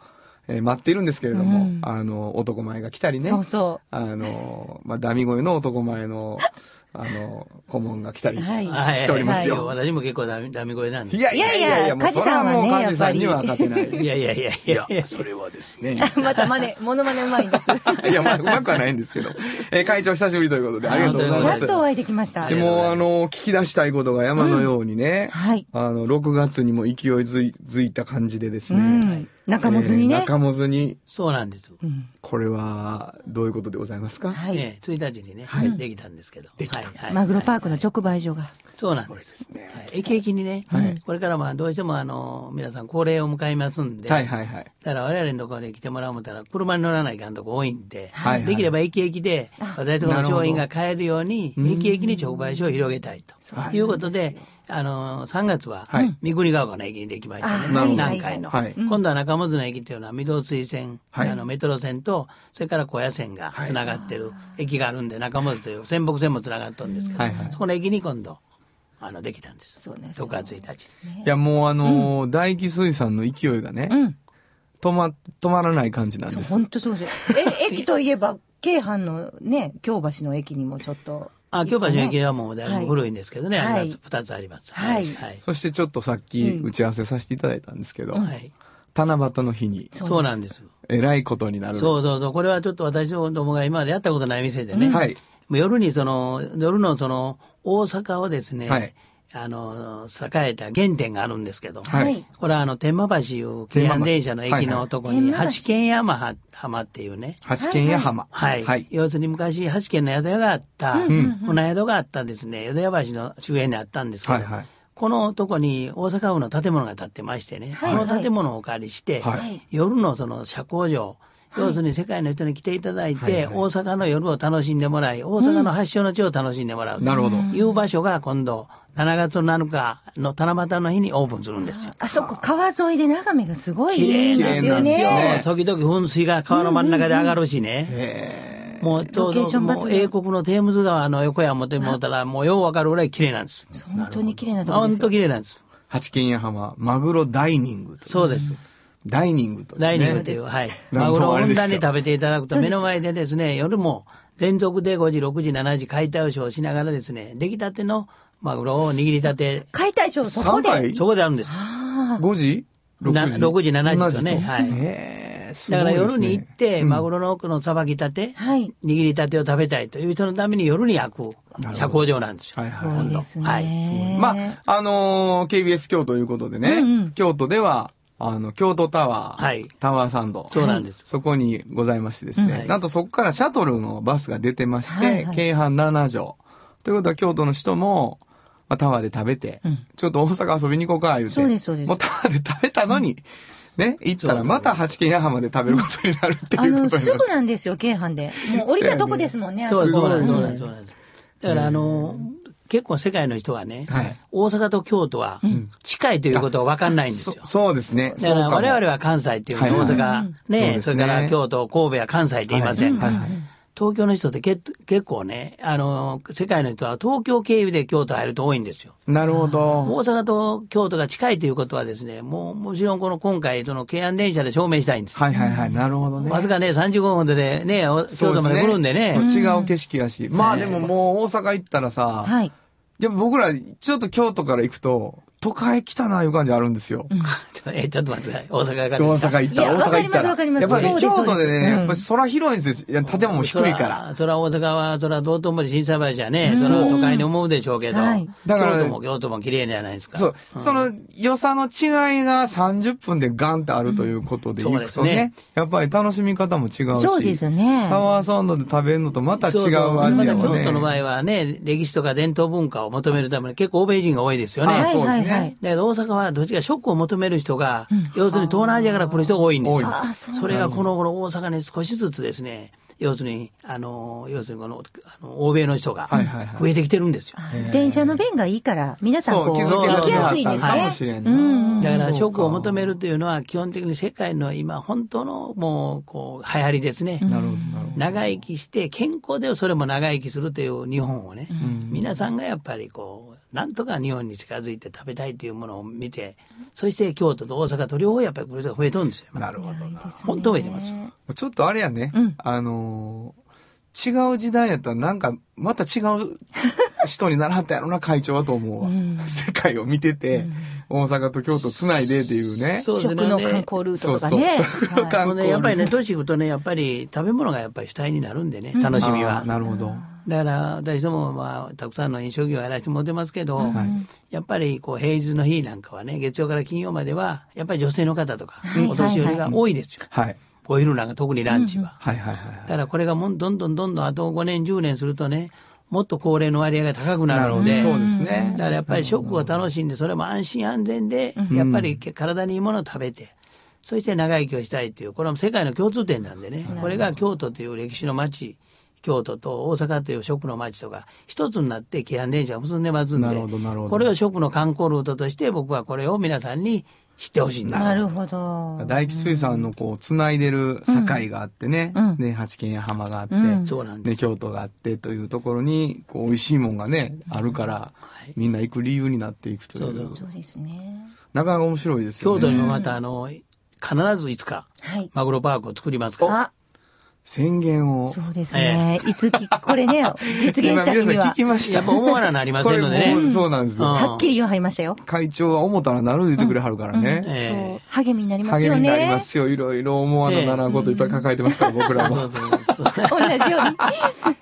[0.49, 3.31] えー待っているんですけれども、うんあの、男前が来たりね。
[3.31, 6.39] そうそあのーまあ、ダミ声の男前の、
[6.93, 9.65] あの、顧問が来たりはいはいしておりますよ。
[9.65, 11.17] 私も結構ダミダミ声なんで。
[11.17, 13.89] いやいやいやいや、もうそれはもう梶梶さんには勝てない。
[13.91, 15.07] いやいやいやいやいや。
[15.07, 16.03] それはですね。
[16.17, 16.19] う。
[16.21, 18.09] また真似、モノマネうまいんです。
[18.11, 19.31] いや、まあ、うまくはないんですけど。
[19.71, 21.61] えー会長久しぶりということで、ありがとうございます。
[21.61, 22.49] やっとお会いできました。
[22.49, 25.67] でも、あの、聞き出したいことが山のようにね、はい。
[25.73, 28.83] あの、6月にも勢いづいた感じでですうね。
[28.83, 29.29] ん。
[29.51, 30.21] 中本にねえー。
[30.21, 31.71] 中本に、そうなんです。
[31.83, 34.33] うんこれは、どういうことでございますか？
[34.33, 34.57] はい。
[34.57, 36.49] ね、1日にね、はいできたんですけど。
[36.57, 36.81] できた。
[36.81, 38.51] はいはいマグロパークの直売所が。
[38.77, 39.49] そうなんです。
[39.53, 44.65] はい駅駅にね、はいこれからまあどうしてもあの、皆さん高齢を迎えますんで、はいはいはい。
[44.65, 54.37] だから我々のところに来てもらう思ったら、車に乗らないかんとこ多いんで、はいはいできれば駅駅で、私どもの商品が買えるように、駅駅に直売所を広げたいということで、
[54.71, 57.67] あの、3月ははい、三国ヶ丘の駅にできましたね。
[57.91, 58.51] 南海の。
[58.51, 68.39] はい今度は中本の駅っていうのは、御堂水線、はいあのメトロ線と、それから高野線がつながってる駅があるんで、中本という泉北線もつながっとるんですけど、そこの駅に今度、
[69.01, 69.79] あの、できたんです。
[69.81, 70.85] そうね6月1日。
[70.85, 70.89] い
[71.25, 74.17] や、もうあのー大気水産の勢いがね、うん。
[74.81, 76.53] 止ま、止まらない感じなんそう、です。
[76.55, 77.13] 本当そうです。
[77.37, 81.31] え、駅といえば、京阪のね、京橋の駅にもちょっと。
[81.51, 84.73] あ、京橋の駅はもうだいぶ古いんですけどね、はいあの2つあります。
[84.75, 85.39] はいはい。
[85.41, 88.53] そしてちょっとさっき打ち合わせさせていただいたんですけど、はい
[88.93, 90.63] 七夕の日に、そうなんです。
[90.89, 91.79] えらいことになる。
[91.79, 92.33] そうそうそう。
[92.33, 94.91] これはちょっと私どもが今までやったことない店でね。
[94.91, 95.17] はい。
[95.49, 98.95] もう夜にその、夜のその、大阪をですね、はい
[99.33, 102.05] あの、栄えた原点があるんですけど、はい。
[102.05, 102.27] はい。
[102.37, 108.27] これはあの、天満橋いう京阪電車の駅のとこに、八軒山浜っていうね、八軒屋浜。
[108.31, 108.65] はい。
[108.65, 108.87] はい。
[108.91, 114.67] 要するに昔、八軒の宿屋があった、船宿があったですね、淀屋橋の周辺にあったんですけど、はいはい。
[114.97, 117.97] このとこに大阪府の建物が建ってましてね、はい。
[117.97, 119.63] この建物をお借りして、はい。
[119.71, 121.17] 夜のその社交場、
[121.57, 123.55] 要するに世界の人に来ていただいて、はいはい。
[123.55, 127.37] 大阪の夜を楽しんでもらい、大阪の発祥の地を楽しんでもらうとなるほど。
[127.37, 131.95] いう場所が今度、7月7日の七夕の日にオープンするんですよ。
[131.99, 135.11] あそこ川沿いで眺めがすごい綺いいんですよ麗ですよ。
[135.11, 135.41] ね。
[135.45, 137.89] 時々噴水が川の真ん中で上がるしね。
[137.91, 138.51] へ
[138.83, 143.67] もうちょうロケーショどン抜群もう英国のテームズ川の横や持ってもうたら、もうようわかるぐらい綺麗なんです。
[143.87, 145.11] 本当に綺麗なところ本当ですよ。
[145.11, 145.63] 綺麗なんです。
[145.89, 148.09] 八軒屋浜、マグロダイニングと。
[148.09, 148.53] そうです。
[149.07, 149.81] ダイニングと、ね。
[149.81, 150.71] ダイニングという、はい。
[150.93, 154.07] マグロをふんだんに食べていただくと、目の前でですね、夜も
[154.39, 158.09] 連続で5時、6時、7時解体をしながらですね、出来たての
[158.41, 160.95] マグロを握りたて、解体ショーそこ3回で。
[160.95, 161.51] そこであるんです。
[161.53, 162.23] ああ。
[162.23, 162.65] 5時？
[163.01, 164.23] な ?6 時6時7時と？
[164.23, 164.69] ねはい。
[164.71, 165.21] へー
[165.55, 168.73] すごだから夜に行って、マグロの奥のさばきたて、はい。
[168.85, 171.37] 握りたてを食べたいという人のために夜に焼く
[171.75, 172.63] 社交場なんですよ。
[172.63, 173.41] はいはいす。
[173.41, 174.19] はい。
[174.19, 177.13] まあ、あのー KBS 京都ということでね、うんうん。
[177.13, 179.69] 京都では、あの、京都タワー、はい。
[179.81, 180.51] タワーサンド。
[180.53, 180.99] そうなんです。
[181.05, 182.67] そこにございましてですね、はい。
[182.69, 185.37] なんとそこからシャトルのバスが出てまして、はいはい。
[185.37, 186.37] 京阪7条。
[186.85, 188.21] ということは京都の人も、
[188.71, 189.79] まあ、タワーで食べて、うん。
[189.97, 191.35] ちょっと大阪遊びに行こうか、言うて。
[191.35, 191.89] そうですそうです。
[191.89, 193.17] もうタワーで食べたのに、
[193.77, 198.31] ね、行ったらまた八軒八浜で食べることになるってあの、いうことになすぐなんですよ、京阪で。
[198.57, 200.87] もう降りたとこですもんね、あこそうそうなんです、すごいそうなんです、そう。
[201.43, 202.17] だから、あの、
[202.69, 204.17] 結構世界の人はね、はい。
[204.31, 205.41] 大阪と京都は
[205.83, 207.35] 近いということは分かんないんですよ。
[207.43, 208.15] そそうですね。
[208.21, 210.83] だから我々は関西っていうね、はいはい大阪、ねね。
[210.83, 212.99] それから京都、神戸は関西って言いません。
[212.99, 213.07] か。
[213.07, 213.50] はいはいはい
[213.81, 218.93] 東京の人ってけ結構ね、あの、世界の人は東京経由で京都入ると多いんですよ。
[219.07, 219.59] なるほど。
[219.89, 225.25] 大阪と京都が近いということはですね、もうもちろんこの今回、その京阪電車で証明したいんですよ。
[225.25, 225.73] はいはいはい。
[225.73, 226.31] なるほどね。
[226.31, 229.15] わずかね、35分でね、お京都まで来るんでね。
[229.15, 230.29] そう違う景色やし。
[230.29, 232.49] まあでももう大阪行ったらさ、はい。
[232.49, 232.53] い
[233.03, 237.09] や僕らちょっと京都から行くと、都会来たないう感じあるんですよ。
[237.73, 238.47] え、ちょっと待って。
[238.51, 240.31] 大阪から大阪行ったら、大阪行ったら。
[240.31, 243.05] わかりますやっぱりわかります京都でね、やっぱり空広いんですよ。
[243.05, 244.13] 建物も低いから。
[244.17, 244.39] そら。
[244.39, 250.19] 大阪は、そら道頓堀、心斎橋はね、そら都会に思うでしょうけど、はいだから京都も京都も綺麗じゃないですか。
[250.19, 250.35] そう。
[250.57, 257.03] その良さの違いが30分でガンってあるということでうん行くとねやっぱり楽しみ方も違うし。
[257.03, 257.87] そうですね。
[257.89, 260.65] タワーサンドで食べるのとまた違う味やまだもんね。
[260.65, 264.89] 京都の場合はね、歴史とか伝統文化を求めるために結構欧米人が多いですよね。
[264.93, 265.57] そうですねはいはい。
[265.61, 269.91] だけど大阪はどっちかショックを求める人が、要するに東南アジアから来る人が多いんですよ。
[270.39, 276.09] それがこの頃大阪に少しずつですね、要するに、あの、要するにこの、あの欧米の人が
[276.61, 277.39] 増えてきてるんですよ。
[277.73, 280.91] 電車の便がいいから、皆さんこう、行ききやすいですかもね。
[280.91, 281.93] しれんうんな。
[281.93, 287.21] だから、ショックを求めるというのは、基本的に世界の今、本当の、もう、こう、流行りですね。
[287.23, 287.93] なるほど、なるほど。
[287.97, 291.49] 長生きして、健康でそれも長生きするという日本をね、
[291.89, 296.37] 皆さんがやっぱりこう、なんとか日本に近づいて食べたいというものを見て、
[296.75, 299.27] そして京都と大阪と両方やっぱりこれが増えとるんですよ。
[299.35, 300.01] なるほどな。
[300.27, 300.91] 本当増えてます。
[301.35, 303.51] ちょっとあれやね、あのー
[303.93, 306.39] 違う時代やったらなんか、また違う
[307.07, 308.89] 人にならはったやろな、会長はと思うわ。
[309.27, 310.47] 世界を見てて、
[310.89, 312.83] 大阪と京都つないでっていうね。
[312.83, 314.59] そうですね食の観光ルートとかね。
[314.59, 319.45] そうそうはい観ほんでやっぱりね、年いくとね、やっぱり食べ物がやっぱり主体になるんでね、楽しみは。
[319.45, 319.93] なるほど。
[320.27, 323.73] だから私ども、まあ、たくさんの飲食業をやらせてもらってますけど、はい
[324.31, 330.07] やっぱりこう平日の日なんかはね、月曜から金曜までは、やっぱり女性の方とか、いお年寄りが多いですよ。
[330.09, 330.37] はい。
[330.69, 331.97] お昼なんか特にランチは。
[331.99, 335.51] はいはいはいだからこれがもんどんどんどんどんあと5年、10年するとね、
[335.91, 338.55] もっと高齢の割合が高くなるので、そうですね。
[338.57, 343.35] だからやっぱり食を楽しんで、それも安心安全で、やっぱり体にいいものを食べて、
[343.83, 348.57] そして長生きをしたいっていう、これは世界の共通点なんでね、これが京都という歴史の街、
[349.03, 356.85] 京都と大阪という食の街とか、一つになって京阪電車を結んでますんでなるほどなるほ、どこれを食の観光ルートとして、僕はこれを皆さんに
[357.21, 357.79] 知ってほしいんです。
[357.79, 358.83] なるほど。
[358.87, 367.93] 大吉水産のこう、つないでる境があってね、うんね、八軒や浜があって、うんそうなんですね、京都があってというところに、こう、美味しいもんがね、あるから、
[368.37, 369.85] みんな行く理由になっていくという。
[369.85, 371.11] そうそうそうですね。
[371.35, 372.41] なかなか面白いですよね。
[372.41, 375.11] 京都にもまた、あの、必ずいつか、はい。
[375.13, 376.53] マグロパークを作りますから。
[377.31, 378.13] あ、宣言を。
[378.13, 379.01] そうですね。
[379.07, 380.03] いつき、これね、
[380.43, 381.79] 実現した日には聞、きました。
[381.79, 383.31] やっぱ思わななりませんのでね。
[383.31, 383.87] そうなんですよ。
[383.87, 384.97] うんはっきり言わはりましたよ。
[385.07, 387.23] 会長は思ったらなる言ってくれはるからね。
[387.27, 389.21] ええそう、励みになりますよ励みになりまね。
[389.21, 389.49] すよ。
[389.49, 392.17] いろいろ思わなならんこといっぱい抱えてますから、僕らも。
[392.17, 393.77] そうそうそう同じように。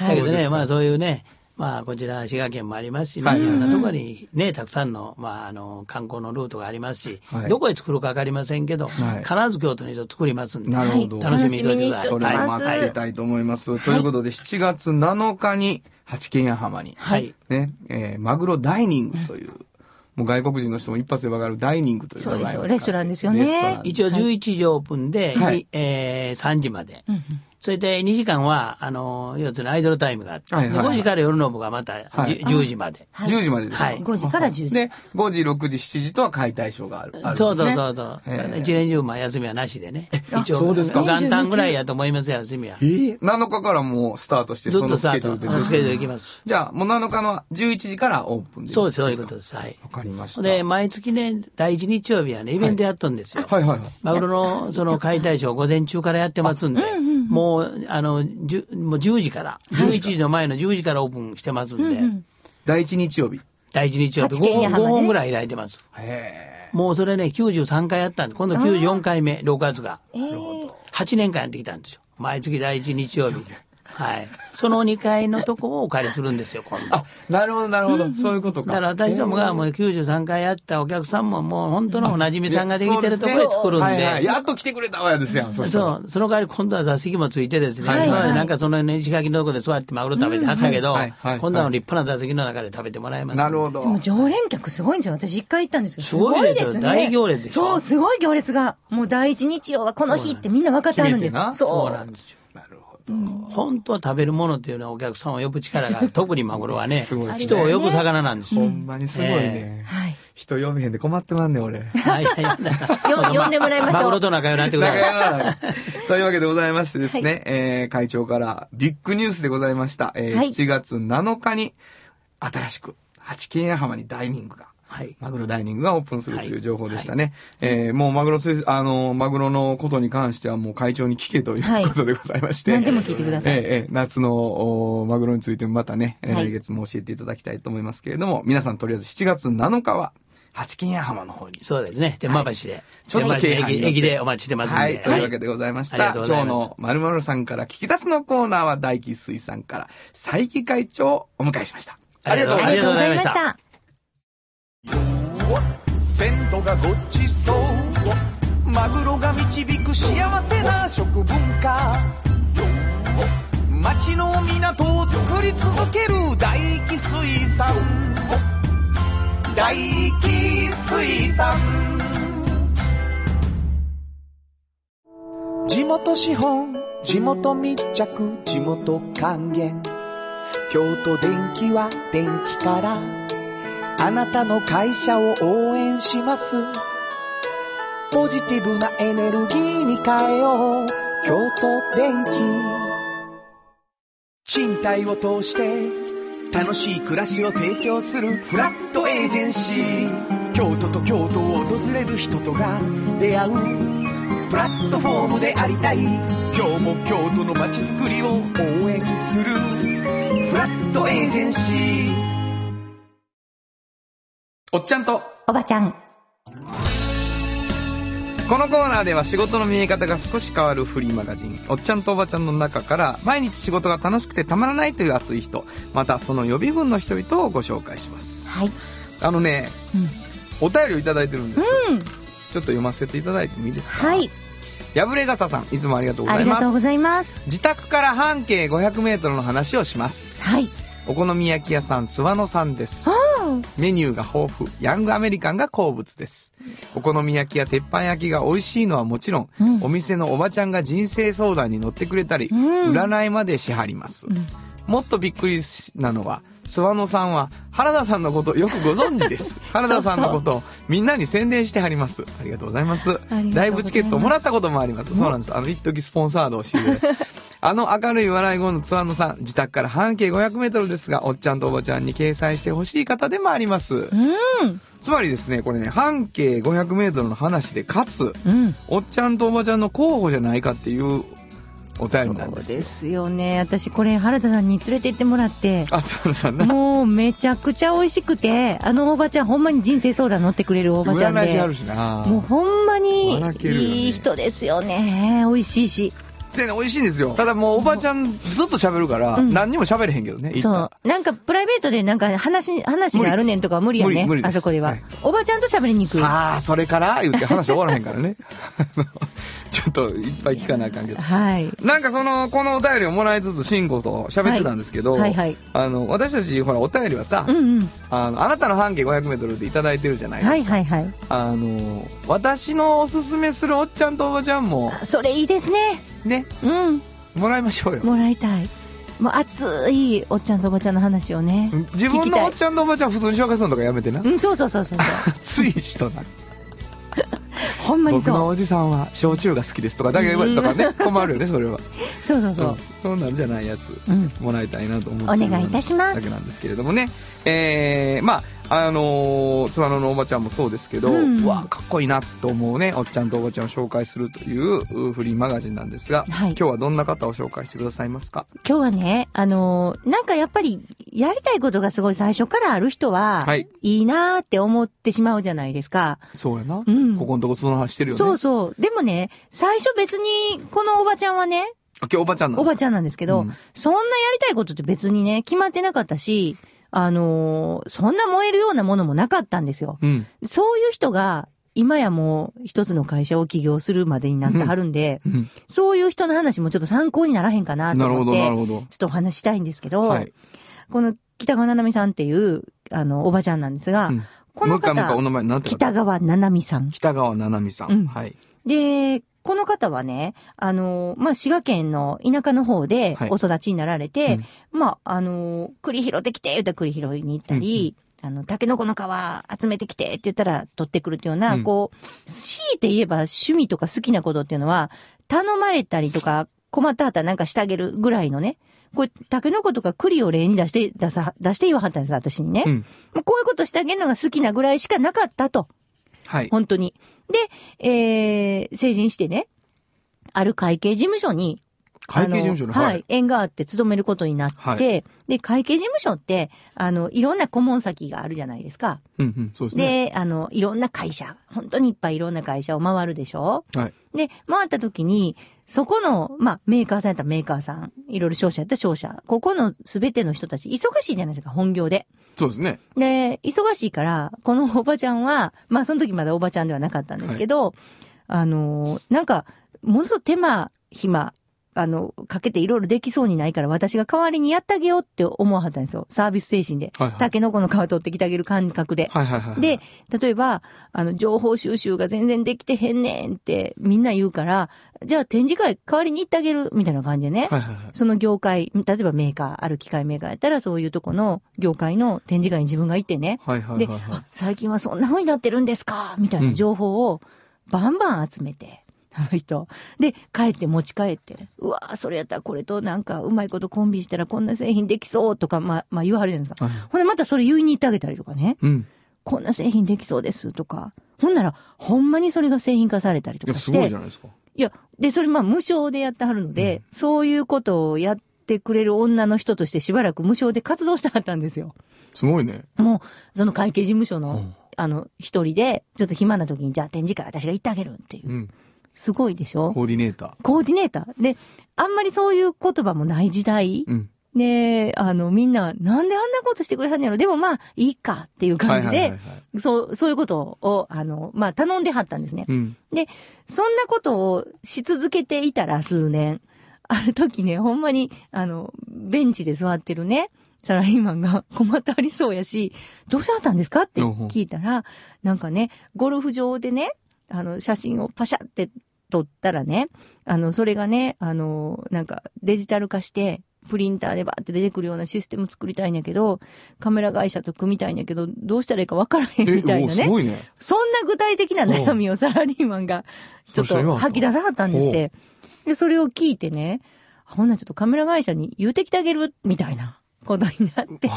[0.00, 1.24] だけどね、まあそういうね、
[1.60, 11.18] まあこちら滋賀県もありますしね、はいいろんなところにね、たくさんの、まああの、観光のルートがありますし、はいどこへ作るかわかりませんけど、はい必ず京都に作りますんで、なるほど。
[11.18, 12.38] はい楽しみにしておいてください。
[12.38, 13.84] それもます待っていたいと思います。
[13.84, 17.34] ということで、7月7日に八軒屋浜に、はい。
[17.50, 19.50] ね、えーマグロダイニングという、
[20.16, 27.04] もう外国人の人も一発でわかるダイニングという名前をレストランですよねレストラン一応11時オープンで、はいえー3時まで。
[27.60, 33.06] それで2時間は、あの、要するにアイドルタイムがあって、はいはいはいで5時から夜の部がまたじゅはい10時まで。
[33.14, 34.70] 10時までですか、はい5時から10時。
[34.70, 37.12] で、5時、6時、7時とは解体ショーがある。
[37.16, 38.22] あるねそうそうそうそう。
[38.26, 40.08] ええ一年中、まあ休みはなしでね。
[40.42, 41.02] 一応、そうですか？
[41.02, 42.76] 元旦ぐらいやと思いますよ、休みは。
[42.80, 46.00] えー、7日からもうスタートして、そのスとスタート、ケジュールでずっスケジュールでと。
[46.00, 46.40] きます。
[46.46, 49.54] じゃあ、もう7日の11時からオープンでそうです、そういうことでです。
[49.56, 49.76] はい。
[49.82, 50.42] わかりました。
[50.42, 53.44] で、毎月ね、第一日曜日はね、イベントやっとんですよ。
[53.46, 53.88] はいはいはい。
[54.02, 56.82] マグロのその解体ショー午前中からやってますんで、
[57.28, 57.49] もう、
[57.88, 62.00] あの、じゅもう10時から、11時の前の10時からオープンしてますんで、
[62.64, 63.40] 第一日曜日。
[63.72, 65.78] 第一日曜日八軒家 5, 浜ね本ぐらい開いてます。
[65.98, 70.00] へもうそれね、93回やったんで、今度94回目、6月が。
[70.14, 72.00] えー8年間やってきたんですよ。
[72.18, 73.42] 毎月第一日曜日。
[73.94, 74.28] はい。
[74.54, 76.96] その2階のとこをお借りするんですよ、今度。
[76.96, 78.14] あ、なるほど、なるほど。
[78.14, 78.72] そういうことか。
[78.72, 84.26] だから私どもがもう93回やったお客さんももう本当のおなじみさんができてるところで作るんはいはいで。
[84.26, 85.54] やっと来てくれたわやですやん。
[85.54, 93.36] そう、その代わり今度は座席もついてですね、はいはい今までなんかそのね石垣のところで座ってマグロ食べてはったけど、うんはいはいはい今度は立派な座席の中で食べてもらえます。
[93.38, 93.86] なるほどで。
[93.86, 95.14] も常連客すごいんですよ。
[95.14, 96.02] 私一回行ったんですよ。
[96.02, 96.80] すごいですよね。
[96.80, 98.76] 大行列でしょそう、すごい行列が。
[98.90, 102.39] もう第一日曜はこの日ってみんな分かってあるんですそうそなんですよ。
[103.10, 103.54] なるほど。
[103.54, 106.08] 本当は食べるものっていうのはお客さんを呼ぶ力が。
[106.12, 108.62] 特にマグロはね、すごいですね人を呼ぶ魚なんですよ。
[108.62, 109.84] ほんまにすごいね。
[109.86, 110.16] はい。
[110.34, 111.80] 人読めへんで困ってまんねん、俺。
[111.80, 112.58] はいはいは
[113.06, 115.56] いよ呼んでもらいましょうマグロと仲良くなってくだ仲さい。
[116.08, 120.12] というわけでございましてですね、えー会長からビッグニュースでございました。
[120.16, 121.74] えーはい7月7日に
[122.38, 125.16] 新しく八軒屋浜にダイニングが、はい。
[125.20, 127.32] マグロダイニングがオープンするという情報でしたね。
[127.60, 132.72] えーもうマグロ水、あの、マグロのことに関してはもう会長に聞けということでございまして。
[132.72, 133.54] 何でも聞いてください。
[133.54, 140.12] えーえー夏のおマグロについてもまたね、来月も教えていただきたいと思いますけれども、皆さんとりあえず7月7日は、
[140.52, 141.60] 八軒屋浜の方に。
[141.62, 142.16] そうですね。
[142.18, 142.82] 天満橋で。
[143.06, 144.80] ちょっと駅駅でお待ちしてますんで。
[144.80, 145.00] はい。
[145.00, 145.96] というわけでございました。
[146.12, 151.98] 今日の〇〇さんから聞き出すのコーナーは大吉水産から佐伯会長をお迎えしました。
[152.24, 153.69] ありがとうございました。
[156.00, 161.26] 鮮度がごちそうマグロが導く幸せな食文
[161.62, 161.96] 化。
[163.70, 167.74] 町の港を作り続ける大気水産
[169.56, 169.74] 大
[170.20, 171.58] 気水産。
[175.68, 179.82] 地元資本地元密着地元還元。
[180.72, 183.29] 京都電気は電気から。
[184.02, 186.56] あなたの会社を応援します。
[188.10, 190.88] ポジティブなエネルギーに変えよう。
[191.26, 192.30] 京都電気
[194.44, 195.92] 賃貸を通して
[196.50, 200.52] 楽しい暮らしを提供するフラットエージェンシー。
[200.54, 202.80] 京都と京都を訪れる人とが
[203.20, 203.52] 出会う
[204.48, 205.98] プラットフォームでありたい。
[205.98, 212.39] 今日も京都の街づくりを応援するフラットエージェンシー。
[214.72, 215.92] おっちゃんと、おばちゃん。
[218.48, 228.48] このコーナーでは仕事の見え方が少し変わるフリーマガジン、おっちゃんとおばちゃんの中から、毎日仕事が楽しくてたまらないという熱い人、またその予備軍の人々をご紹介します。
[228.48, 228.70] はい。
[229.20, 230.08] あのね、うん
[230.62, 231.66] お便りをいただいてるんです。
[231.88, 231.98] うん。
[231.98, 234.06] ちょっと読ませていただいてもいいですか？
[234.06, 234.30] はい。
[234.94, 236.60] 破れ傘さん、いつもありがとうごあざいます。
[236.60, 237.40] りがとうございます。
[237.46, 240.44] 自宅から半径500メートルの話をします。
[240.44, 240.68] はい。
[241.10, 243.10] お好み焼き屋さん、つわのさんです。
[243.10, 243.12] う
[243.50, 246.54] んメニューが豊富、ヤングアメリカンが好物です。
[246.94, 254.28] お好み焼きや鉄板焼きが美味しいのはもちろん、うんお店のおばちゃんが人生相談に乗ってくれたり、うん占いまでしはります。
[254.28, 254.46] ん
[254.86, 255.60] もっとびっくり
[255.96, 259.60] なのは、諏訪野さんは原田さんのことをよくご存知です。
[259.74, 262.24] 原田さんのことをみんなに宣伝してはります。
[262.40, 263.18] ありがとうございます。
[263.52, 265.16] ライブチケットをもらったこともあります。
[265.16, 265.56] そうなんです。
[265.56, 266.78] あの、一時スポンサードをして
[267.62, 273.94] あの明るい笑い声のツアーのさん、自宅から半径500メートルですが、おっちゃんとおばちゃんに掲載してほしい方でもあります。
[273.94, 274.80] うん。
[275.00, 278.74] つまりですね、これね、半径500メートルの話で、かつ、うん。
[278.88, 281.24] おっちゃんとおばちゃんの候補じゃないかっていう
[281.98, 282.76] お便りなんそうですよ。
[282.78, 283.58] ですよね。
[283.58, 286.64] 私これ原田さんに連れて行ってもらって、あ、つわのさんな。
[286.64, 291.74] もうめちゃくちゃ美味しくて、あのおばちゃんほんまに人生相談乗ってくれるおばちゃんで占い師ある。
[291.74, 292.24] しな。
[292.26, 295.44] もうほんまにいい人ですよね。
[295.46, 296.12] 美味しいし。
[296.50, 297.34] せやね、美味しいんですよ。
[297.34, 300.52] ただもうおばちゃんずっと喋るから、うん何にも喋れへんけどね。
[300.54, 301.08] そらう。
[301.08, 304.42] なんかプライベートでなんか話、話があるねんとかは無理やね無理無理。
[304.42, 305.02] ですあそこでははい。
[305.22, 306.20] おばちゃんと喋りに行く。
[306.20, 308.36] さあ、それから言って話終わらへんからね。
[309.70, 311.22] ちょっといっぱい聞かなあかんけど。
[311.22, 311.70] はい。
[311.82, 317.90] なんかその、このお便りをもらいつつ、慎吾と喋ってたんですけど、はいはいはいあの、私たち、ほら、お便りはさ、うんうん。
[318.10, 320.72] あの、あなたの半径500メートルでいただいてるじゃないですか。
[320.72, 321.14] はいはいはい。
[321.28, 326.02] あの、私のおすすめするおっちゃんとおばちゃんも、それいいですね。
[326.24, 327.02] ね、うん。
[327.34, 328.04] もらいましょうよ。
[328.04, 328.68] もらいたい。
[329.20, 331.70] もう熱いおっちゃんとおばちゃんの話をね。
[331.92, 334.20] 自分のおっちゃんとおばちゃん普通に紹介するのとかやめてな。
[334.20, 334.98] うん、そうそうそうそう。
[335.28, 336.22] 熱い人な。
[337.86, 338.34] ほんまにそう。
[338.34, 341.78] 僕のおじさんは焼酎が好きですとかだけ言われたらね、困るよね、それは。
[342.24, 342.76] そうそうそううん。
[342.96, 347.08] そうなんじゃないやつ、うんもらいたいなと思ってお願いいたしますだけなんですけれどもね。
[347.44, 358.46] えー、まあ、あのー、つわののおばちゃんもそうですけど、うんうわかっこいいなと思うね、おっちゃんとおばちゃんを紹介するといううフリーマガジンなんですが、はい今日はどんな方を紹介してくださいますか？
[358.68, 366.18] 今日はね、あのーなんかやっぱり、やりたいことがすごい最初からある人は、はいいいなーって思ってしまうじゃないですか。
[366.34, 366.82] そうやな。
[366.86, 368.18] うんここのとこその話してるよね。
[368.18, 368.80] そうそう。
[368.80, 371.64] でもね、最初別に、このおばちゃんはね、
[372.00, 376.56] あ、今日おばちゃんなんですおばちゃんなんですけど、うんそんなやりたいことって別にね、決まってなかったし、
[376.90, 379.98] あのーそんな燃えるようなものもなかったんですよ。
[380.00, 380.26] うん。
[380.46, 385.50] そういう人が、今やもう一つの会社を起業するまでになってはるんで、うん。
[385.68, 388.80] そういう人の話もちょっと参考にならへんかなとなるほど、思って、なるほど。
[388.80, 390.32] ちょっとお話ししたいんですけど、はい。
[390.90, 394.24] この北川七海さんっていう、あの、おばちゃんなんですが、うん
[394.60, 395.68] このもう一回、もう一回お方、名前、なんて？
[395.70, 396.90] いう北川七海さん。
[396.90, 397.90] 北川七海さん。
[397.92, 398.36] うんはい。
[398.66, 404.38] で、この方はね、あの、まあ、滋賀県の田舎の方ではいお育ちになられて、
[404.70, 408.98] まあ、あの、栗拾ってきて、言ったら栗拾いに行ったり、あの、タケノコの皮
[409.58, 414.90] 集めてきてって言ったら取ってくるっていうような、うんこう、強いて言えば趣味とか好きなことっていうのは、
[415.26, 418.58] 頼まれたりとか、困ったはったらなんかしてあげるぐらいのね、
[418.94, 422.64] これ、タケノコとか栗を例に出して、出さ、出して言わはったんです、私にね。
[422.66, 422.74] うん。
[423.14, 425.68] もうこういうことしてあげるのが好きなぐらいしかなかったと。
[426.26, 426.48] はい。
[426.50, 426.94] 本当に。
[427.28, 429.48] で、えー、成人してね、
[430.32, 431.62] ある会計事務所に、
[432.06, 433.04] 会計事務所の、あのはい。。
[433.08, 439.00] 縁があって勤めることになって、はいで、会計事務所って、あの、いろんな顧問先があるじゃないですか。
[439.18, 440.06] うんうん、そうですね。
[440.06, 444.16] で、あの、いろんな会社、本当にいっぱいいろんな会社を回るでしょはい。
[444.16, 445.36] で、回った時に、
[445.70, 452.08] そこの、まあ、メーカーさんやったらメーカーさん、いろいろ商社やったら商社、ここのすべての人たち、忙しいじゃないですか、本業で。
[452.36, 452.80] そうですね。
[452.96, 457.74] で、忙しいから、このおばちゃんは、まあその時まだおばちゃんではなかったんですけど、
[458.26, 459.44] あの、なんか、
[459.80, 461.34] ものすごく手間、暇、
[461.80, 466.06] あの、かけていろいろできそうにないから私が代わりにやってあげようって思わはったんですよ。
[466.10, 466.92] サービス精神で。
[466.98, 469.08] はいはいタケノコの皮取ってきてあげる感覚で。
[469.12, 469.60] はいはいはい。
[469.60, 469.80] で、、
[470.18, 470.62] 例えば、
[470.92, 474.70] あの、情報収集が全然できてへんねんってみんな言うから、
[475.04, 477.48] じゃあ展示会代わりに行ってあげるみたいな感じでね。
[477.50, 477.90] はいはいはい。
[477.92, 483.40] その業界、例えばメーカー、ある機械メーカーやったら、そういうとこの業界の展示会に自分が行ってね。
[483.44, 484.24] はいはいで、はいはいあ。
[484.30, 487.20] 最近はそんな風になってるんですかみたいな情報を
[487.70, 488.84] バンバン集めて、
[489.20, 489.68] あの人。
[489.98, 496.64] で、帰って持ち帰って、うわそれやったらこれとなんかうまいことコンビしたらこんな製品できそうとか、まあ、まあ言わはるじゃないですか。
[496.66, 498.56] はいほんでまたそれ言いに行ってあげたりとかね。
[498.62, 498.86] うん。
[499.24, 500.92] こんな製品できそうですとか。
[501.20, 503.78] ほんなら、ほんまにそれが製品化されたりといや、すかして。
[503.78, 504.28] ごいじゃないですか。
[504.56, 511.74] いや、で、それまあ無償でやってはるので、そういうことをやってくれる女の人としてしばらく無償で活動してはったんですよ。
[512.14, 512.64] すごいね。
[512.76, 513.02] も
[513.34, 518.32] う、その会計事務所の、うんあの、一人で、ちょっと暇な時に、じゃあ展示会私が行ってあげるっていうう。
[518.32, 518.48] ん。
[518.94, 519.72] すごいでしょ？
[519.72, 521.22] コーディネータコーディネーター。
[521.22, 521.36] で、
[521.76, 523.90] あんまりそういう言葉もない時代ー。。
[523.90, 524.10] うん。
[524.36, 527.16] で、あの、みんな、なんであんなことしてくれはんのやろ？
[527.16, 529.60] でもまあ、いいかっていう感じではいはいはい、はい。
[529.60, 532.44] そう、そういうことを、あの、まあ、頼んではったんですね。
[532.48, 532.76] うん。
[532.92, 533.08] で、
[533.48, 536.40] そんなことをし続けていたら数年、
[536.86, 540.30] ある時ね、ほんまに、あの、ベンチで座ってるね、
[540.62, 542.72] サラリーマンが 困ってありそうやし、
[543.08, 543.82] どうしはったんですか？
[543.82, 544.84] って聞いたら、
[545.24, 546.92] なんかね、ゴルフ場でね、
[547.30, 548.70] あの、写真をパシャって
[549.10, 549.88] 撮ったらね、
[550.24, 556.40] あの、それがね、あの、なんかデジタル化して、プリンターでバーって出てくるようなシステム作りたいんやけど、
[556.78, 560.08] カメラ会社と組みたいんやけど、どうしたらいいかわからへんえ、みたいなね。
[560.08, 560.50] ごいね。
[560.58, 563.04] そんな具体的な悩みをサラリーマンが
[563.52, 565.12] ちょっと吐き出さはったんですって。
[565.66, 566.80] で、それを聞いてね、
[567.26, 571.08] あほんならちょっとカメラ会社に言うてきてあげるみたいなことになって。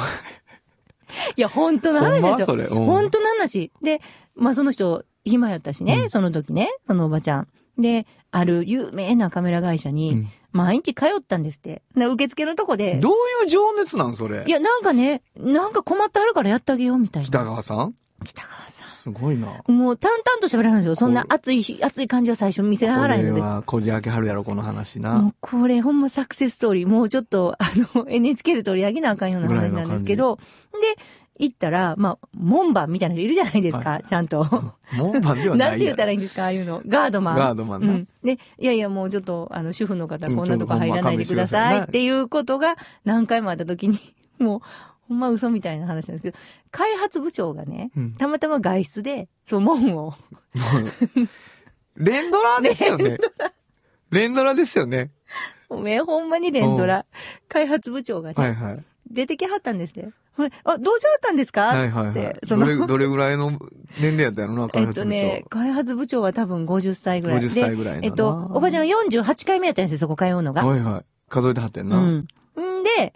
[1.35, 2.29] いや、本当の話ですよ。
[2.31, 2.65] ほんまそれ。
[2.65, 3.71] うん本当の話。
[3.81, 4.01] で、
[4.35, 7.47] まあその人、暇やったしね、うんその時ね、そのおばちゃん。
[7.77, 11.81] で、ある有名なカメラ会社うにん、毎日通ったんですって。
[11.95, 12.99] で受付のとこで。
[12.99, 14.43] どういう情熱なんそれ？
[14.45, 17.27] いや、なんかね、なんか困ってあるからやってあげようみたいな。
[17.27, 17.95] 北川さん？
[18.23, 18.93] 北川さん。
[18.93, 19.47] すごいな。
[19.67, 20.95] もう淡々と喋られるんですよ。
[20.95, 23.41] そんな熱いし、熱い感じは最初見せられへんのです。
[23.41, 25.35] これは、こじ開けはるやろ、この話もなう。
[25.41, 26.87] これほんまサクセスストーリー。
[26.87, 30.37] もうちょっと、あの、 NHK で取り上げなあかんような話なんですけど、
[30.71, 31.03] で、
[31.43, 34.47] 行ったら、まあ、門番みたいな人いるじゃないですか、はいちゃんと。
[34.95, 36.81] 門番ではないやなんて言ったらいいんですかああいうの。
[36.87, 37.35] ガードマン。
[37.35, 38.07] ガードマンなうん。
[38.23, 41.77] で、いやいや、もうちょっと、あの、主婦の方、うんこんなとこ入らないでください。
[41.77, 42.75] ってくださいっていうことが
[43.05, 43.99] 何回もあった時に、
[44.39, 44.61] もう、
[45.07, 46.37] ほんま嘘みたいな話なんですけど、
[46.71, 50.15] 開発部長がね、うんたまたま外出で、そう、門を、
[51.97, 53.17] 連ドラですよね。
[54.11, 55.11] 連ドラですよね。
[55.69, 57.05] おめえほんまに連ドラ、
[57.49, 58.83] 開発部長がね、はいはい。
[59.09, 60.11] 出てきはったんですね。
[60.35, 61.61] ほれあ、どうしはったんですか？
[61.67, 62.39] はいはいはいって。
[62.45, 63.51] そのどれ、どれぐらいの
[63.99, 65.19] 年齢やったやろな、開えっ発部長。
[65.19, 67.39] とね、開発部長は多分50歳ぐらい。
[67.39, 70.65] 50歳ぐらいえっと、おばちゃん48回目やったんですよ、そこ通うのが。
[70.65, 71.05] はいはい。
[71.29, 71.97] 数えてはってんな。
[71.97, 72.17] うん。
[72.19, 72.23] ん
[72.97, 73.13] で、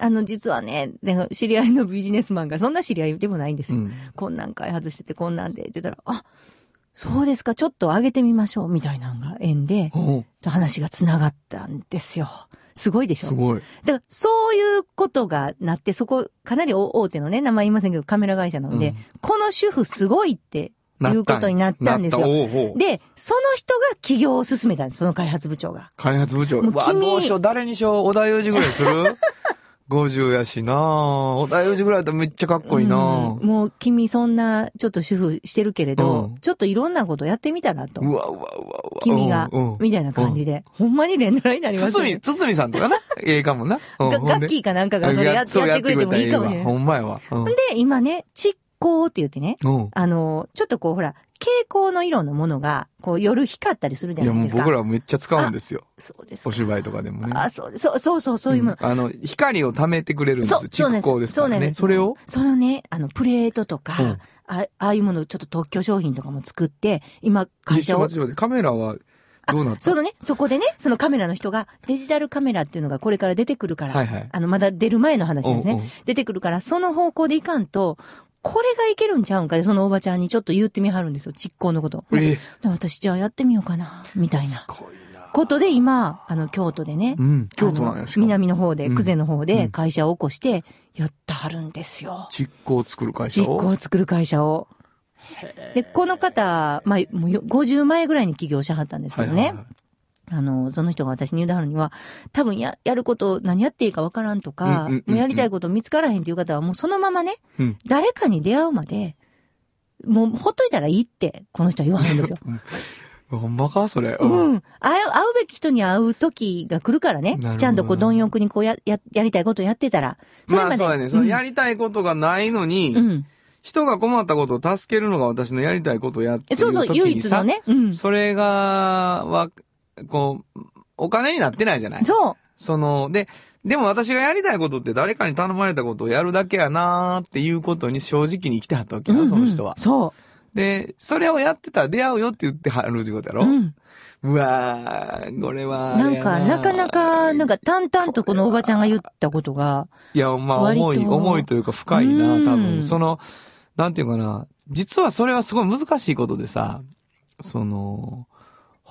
[0.00, 3.80] あの、実はね、で知り合いのビジネスマンが、そんな知り合いでもないんですよ。
[3.80, 3.92] うん。
[4.16, 6.24] こんなん開発してて、こんなんで、って言ったら、あ、
[6.94, 9.90] そうですか、ちょっと上げてみましょう、みたいなのが縁で、
[10.44, 12.28] 話が繋がったんですよ。
[12.74, 13.28] すごいでしょ？
[13.28, 13.60] すごい。
[13.84, 22.20] だから、そういうことがなって、そこ、かなり大手のね、名前言いませんけど、カメラ会社なので、うんこの主婦すごいっていうことになったんですよ。
[22.76, 25.90] で、その人が起業を進めたんです、その開発部長が。
[25.96, 26.60] 開発部長。
[26.62, 29.16] もううわ、君どうしよう、誰にしよう、小田裕二ぐらいする？
[29.90, 38.00] ?50 やしな小田裕二ぐらいだったらめっちゃかっこいいなうんもう君そんな、ちょっと主婦してるけれど、うんちょっといろんなことやってみたらと。
[38.00, 39.00] うわうわうわうわ。
[39.02, 40.64] 君がうんうん、みたいな感じで。
[40.72, 42.54] ほんまに連ドラになりますよねつつみ、。
[42.54, 42.96] さんとかな？
[43.22, 43.78] ええかもな。
[43.98, 45.52] ガッキーかなんかがそれやって
[45.82, 47.20] くれてもいいかもしれないやってくれたらええわほんまやわ。
[47.30, 49.90] うんで、今ね、蓄光って言ってね、うん。
[49.92, 54.64] あの、ちょっとこうほら、蛍光の色のものが、こう夜光ったりするじゃいやもうないですか。
[54.64, 55.84] 僕らめっちゃ使うんですよ。
[55.98, 56.48] そうですか。
[56.50, 57.32] お芝居とかでもね。
[57.34, 58.88] あ、そう、そう、そうそう、そういうもの。
[58.88, 60.50] んあの、光を溜めてくれるんです。
[60.50, 61.54] そう、そうなん蓄光ですからね。
[61.54, 61.78] そうなんです。
[61.80, 62.16] それを？
[62.26, 64.18] そのね、あの、プレートとか、うん
[64.48, 68.96] あああいうものをちょっと特許商品とかも作って、今、会社をカメラは
[69.46, 69.82] どうなった？
[69.82, 75.72] そのね、そこでね、そのカメラの人が、デジタルカメラっていうのがこれから出てくるから、はいはいあの、まだ出る前の話ですね。
[75.72, 77.96] うんうん出てくるから、その方向でいかんと、
[78.42, 79.56] これがいけるんちゃうんか？
[79.56, 82.04] で、そのおばちゃんにちょっと言ってみはるんですよ、蓄光のこと。
[82.12, 84.66] えで私じゃあやってみようかな、みたいな。
[85.32, 87.48] ことで今、あの、京都でね、うん。
[87.56, 88.20] 京都なんあのやし。
[88.20, 90.62] 南の方で、うん久世の方うんで会社を起こして、
[90.94, 92.28] やってはるんですよ。
[92.30, 93.56] 蓄光を作る会社実を。
[93.56, 94.68] 行を作る会社を。
[95.74, 99.34] で、この方、まあ、もうよ50前ぐらいに起業しはったんですけどね。
[99.34, 99.66] はいはいはい
[100.32, 101.92] あの、その人が私に言うだはるには、
[102.32, 109.16] 多分や、やること、何やっていいかわからんとか、うんうんうんうんもうやりたいこと見つからへんっていう方は、もうそのままね、うん誰かに出会うまで、
[110.06, 112.38] もうほっといたらいいって、この人は言わはるんですよ。
[113.30, 114.16] ほんまかそれ。
[114.20, 114.54] ううん。
[114.56, 114.62] ん。
[114.78, 117.38] 会う、会うべき人に会う時が来るからね。
[117.58, 120.18] ちゃんとこう、貪欲にこうや、や、やりたいことやってたら。
[120.46, 120.68] それまで。
[120.68, 121.08] まあそうやね。
[121.08, 123.26] そやりたいことがないのに、うん。
[123.62, 127.62] 人が困ったことを助けるのが私のやりたいことをやってるえそうそう、唯一の、ね。
[127.66, 127.94] うん。
[127.94, 129.50] それが、は、
[130.08, 130.60] こう、
[130.96, 132.36] お金になってないじゃないそう。
[132.56, 133.28] その、で、
[133.64, 139.82] でも私がやりたいことって誰かに頼まれたことをやるだけやなーっていうことに正直に生きてはったわけや、その人はうん。
[139.82, 140.14] そ
[140.54, 143.46] で、それをやってたら出会うよって言ってはるってことやう。
[143.46, 143.74] ろ、うん。
[144.24, 152.82] うわー、これはあれやなんか、なかなか、なんか、淡々とこのおばちゃんが言ったことが、いや、まあ、重い、重いというか深いな、うん多分。
[152.84, 153.18] その、
[153.76, 156.82] なんていうかな、実はそれはすごい難しいことでさ、
[157.40, 158.26] その、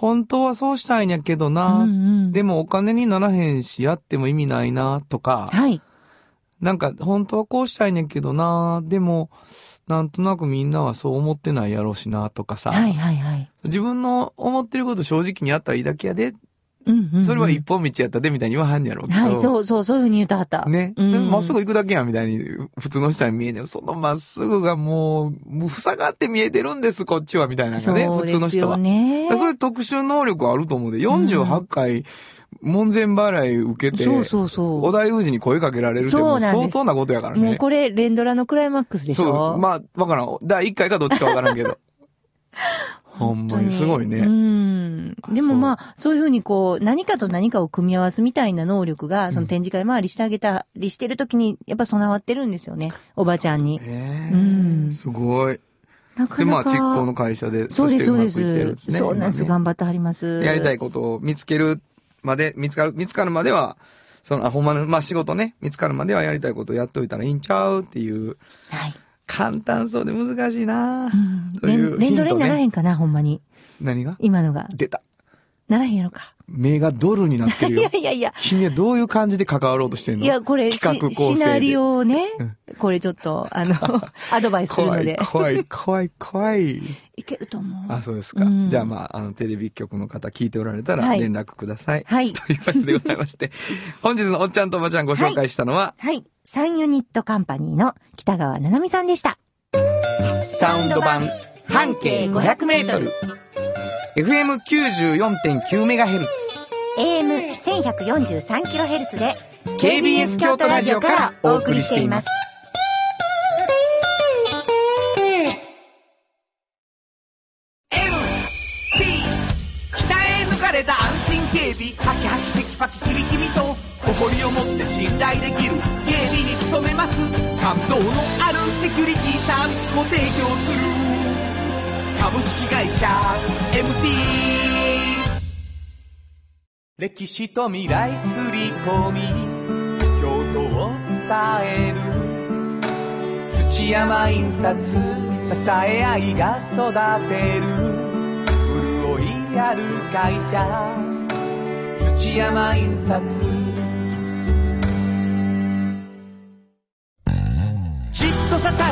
[0.01, 1.93] 本当はそうしたいんやけどな、うんう
[2.29, 2.31] ん。
[2.31, 5.79] でもお金にならへんし、やっても意味ないな、とか、はい。
[6.59, 9.29] なんか、本当はこうしたいねんけどな、でも、
[9.87, 13.51] なんとなくみんなはそう思ってないやろうしな、とかさ、はいはいはい。
[13.65, 16.33] 自分の思ってること正直にやったらいいだけやで、
[16.85, 19.19] うんうんうんそれは一本道やったで、みたいに言わはんやろうけど。
[19.21, 20.65] はい、そうそう、そういうふうに言うたはった。
[20.65, 20.93] ね。
[20.97, 22.39] うんまっすぐ行くだけやん、みたいに、
[22.79, 23.65] 普通の人は見えねえ。
[23.65, 28.77] そのまっすぐがもう、もう塞がって見えてるんです、こっちは、みたいなね、普そうですよ通の人は。
[28.77, 29.27] ね。
[29.37, 32.03] そういう特殊能力あると思うで、48回、
[32.61, 34.83] 門前払い受けて、そうそうそう。
[34.83, 37.43] 小田裕二に声かけられるってもう相当なことやからね。
[37.43, 39.31] もうこれ、連ドラのクライマックスでしょ？
[39.31, 39.57] そう。
[39.57, 40.37] まあ、わからん。
[40.43, 41.77] 第1回かどっちかわからんけど。
[43.11, 44.19] ほんまにすごいね。
[44.19, 45.17] うん。
[45.21, 52.91] あでもまあ、そういうふうにこう、何かと何かを組み合わすみたいな能力が、その展示会回りしてあげたりしてるときに、やっぱ備わってるんですよね。
[53.15, 53.79] おばちゃんに。
[53.83, 55.59] ええうんすごい。
[56.15, 56.71] なかで、まあ、なか。
[56.71, 58.39] 実行の会社で、そうです、そうです。
[58.97, 59.43] そうなんです。
[59.43, 60.41] 今ね頑張ってはります。
[60.43, 61.81] やりたいことを見つける
[62.23, 63.77] まで、見つかる、見つかるまでは、
[64.23, 68.37] その、あ、ほんまの、まあ仕事ね、見つかるまではやりたいことをやっといたらいいんちゃうっていう、
[68.69, 68.93] はい。
[69.31, 71.57] 簡単そうで難しいな、うん。
[71.61, 73.41] という連連ドラにならへんかな、ほんまに。
[73.79, 74.17] 何が？
[74.19, 74.67] 今のが。
[74.73, 75.01] 出た。
[75.69, 76.33] ならへんやろか。
[76.49, 77.99] 目がドルになってるよ いや。
[77.99, 78.33] いやいや。
[78.41, 80.25] 君はどういう感じで関わろうとしてんの？
[80.25, 81.35] いや、これ、企画構成で。
[81.35, 83.75] シシナリオをねうん、これちょっと、あの、
[84.31, 86.81] アドバイスするので、、怖い、怖い、怖い。
[87.15, 87.93] いけると思う。
[87.93, 88.43] あ、そうですか。
[88.43, 92.03] うんじゃあまあ、あの、テレビ局の方聞いておられたらはい連絡ください。
[92.05, 93.49] はい というわけでございまして、
[94.01, 96.25] 本日のおっちゃんとおばちゃんご紹介したのは、はい。
[96.53, 99.37] サンユニットカンパニーの北川七海さんでした。
[100.43, 101.29] サウンド版
[101.65, 103.13] 半径500メートル。
[104.17, 106.27] FM94.9MHz。
[106.97, 109.37] AM1143kHz で
[109.79, 112.27] KBS 京都ラジオからお送りしています。
[119.95, 123.20] 北へ抜かれた安心警備ハキハキテキパキキビキビと
[124.13, 127.17] 誇りを持って信頼できる警備に努めます。
[127.61, 128.03] 感動の
[128.45, 130.23] あるセキュリティサービスも提供
[130.57, 130.79] する。
[132.19, 133.07] 株式会社
[133.71, 134.11] MT
[136.97, 139.21] 歴史と未来すり込み。
[140.21, 141.21] 京都を伝
[141.63, 141.99] える。
[143.49, 144.77] 土山印刷。
[144.83, 144.99] 支
[145.69, 146.93] え合いが育
[147.29, 147.65] てる。
[149.15, 150.67] 潤いある会社。
[152.17, 153.90] 土山印刷。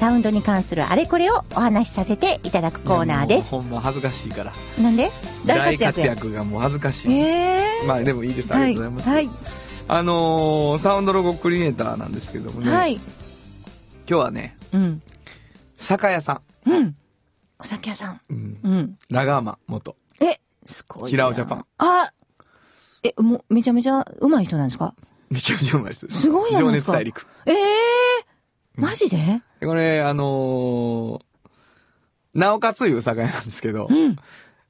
[0.00, 4.52] サウンドに関するあれこれをお話しさせていただくコーナーですほんま恥ずかしいから。
[4.82, 5.10] なんで？
[5.44, 7.12] 大活躍がもう恥ずかしい。
[7.12, 8.54] ええまあでもいいです。
[8.54, 9.08] ありがとうございます。
[9.10, 9.30] はい
[9.88, 12.72] あのーサウンドロゴクリエイターなんですけどもね。
[12.72, 13.02] はい、今
[14.06, 15.02] 日はね、うん
[15.76, 16.96] 酒屋さうん
[17.58, 18.20] お酒屋さんん。
[18.30, 18.58] うん。
[18.62, 19.96] うんラガーマン元。
[20.20, 22.10] えすごいな平尾ジャパンあ
[23.02, 24.94] えもうめちゃめちゃ上手い人なんですか？
[25.28, 26.08] めちゃめちゃうまいです。
[26.08, 27.26] すごいや情ないですか熱大陸。
[27.44, 27.56] ええ
[28.74, 29.42] マジで？
[29.60, 31.30] でこれ、あのー
[32.32, 34.16] なおかついう酒屋なんですけど、うん。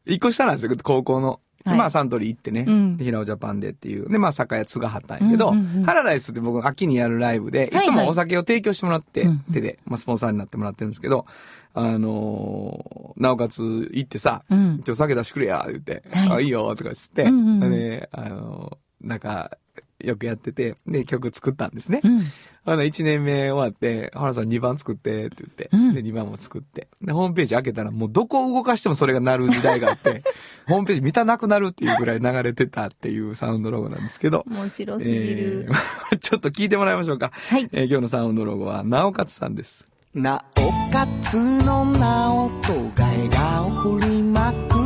[0.07, 1.41] 一個下なんですよ、高校の。
[1.67, 1.77] はい。
[1.77, 2.97] まあ、サントリー行ってね、うん。
[2.97, 4.09] で平尾ジャパンでっていう。
[4.09, 5.53] で、まあ、酒屋継がはったんやけど、
[5.85, 7.85] ハラダイスって僕、秋にやるライブで、はいはい。
[7.85, 9.39] いつもお酒を提供してもらって、うん。
[9.53, 11.27] 手で、まあ、スポンサーになってもらってるんですけど、
[11.75, 14.83] あのーなおかつ行ってさ、うん。
[14.83, 16.31] ちょ、酒出してくれや、言って、はい。
[16.37, 17.71] あ、いいよ、とかつって、うんうんうん。
[17.71, 19.59] で、あのーなんか、
[20.03, 22.01] よくやってて、で、曲作ったんですね。
[22.03, 22.23] うん
[22.71, 25.93] あの、1年目終わって、原さん2番作って、って言って、うん。
[25.93, 26.87] で、2番も作って。
[27.03, 30.23] で、ホームページ開けたら、もうどこを動かしてもそれが鳴る時代があって、
[30.69, 37.33] ホームページ見たなくなるっていうぐらい流れてたっていうサウンドロゴなんですけど、面白すぎる、えー ちょっと聞いてもらいましょうか。
[37.35, 37.69] はい。
[37.73, 39.85] えー今日のサウンドロゴは、なおかつさんです。
[40.15, 44.79] なおかつのなおとが笑顔振りまく。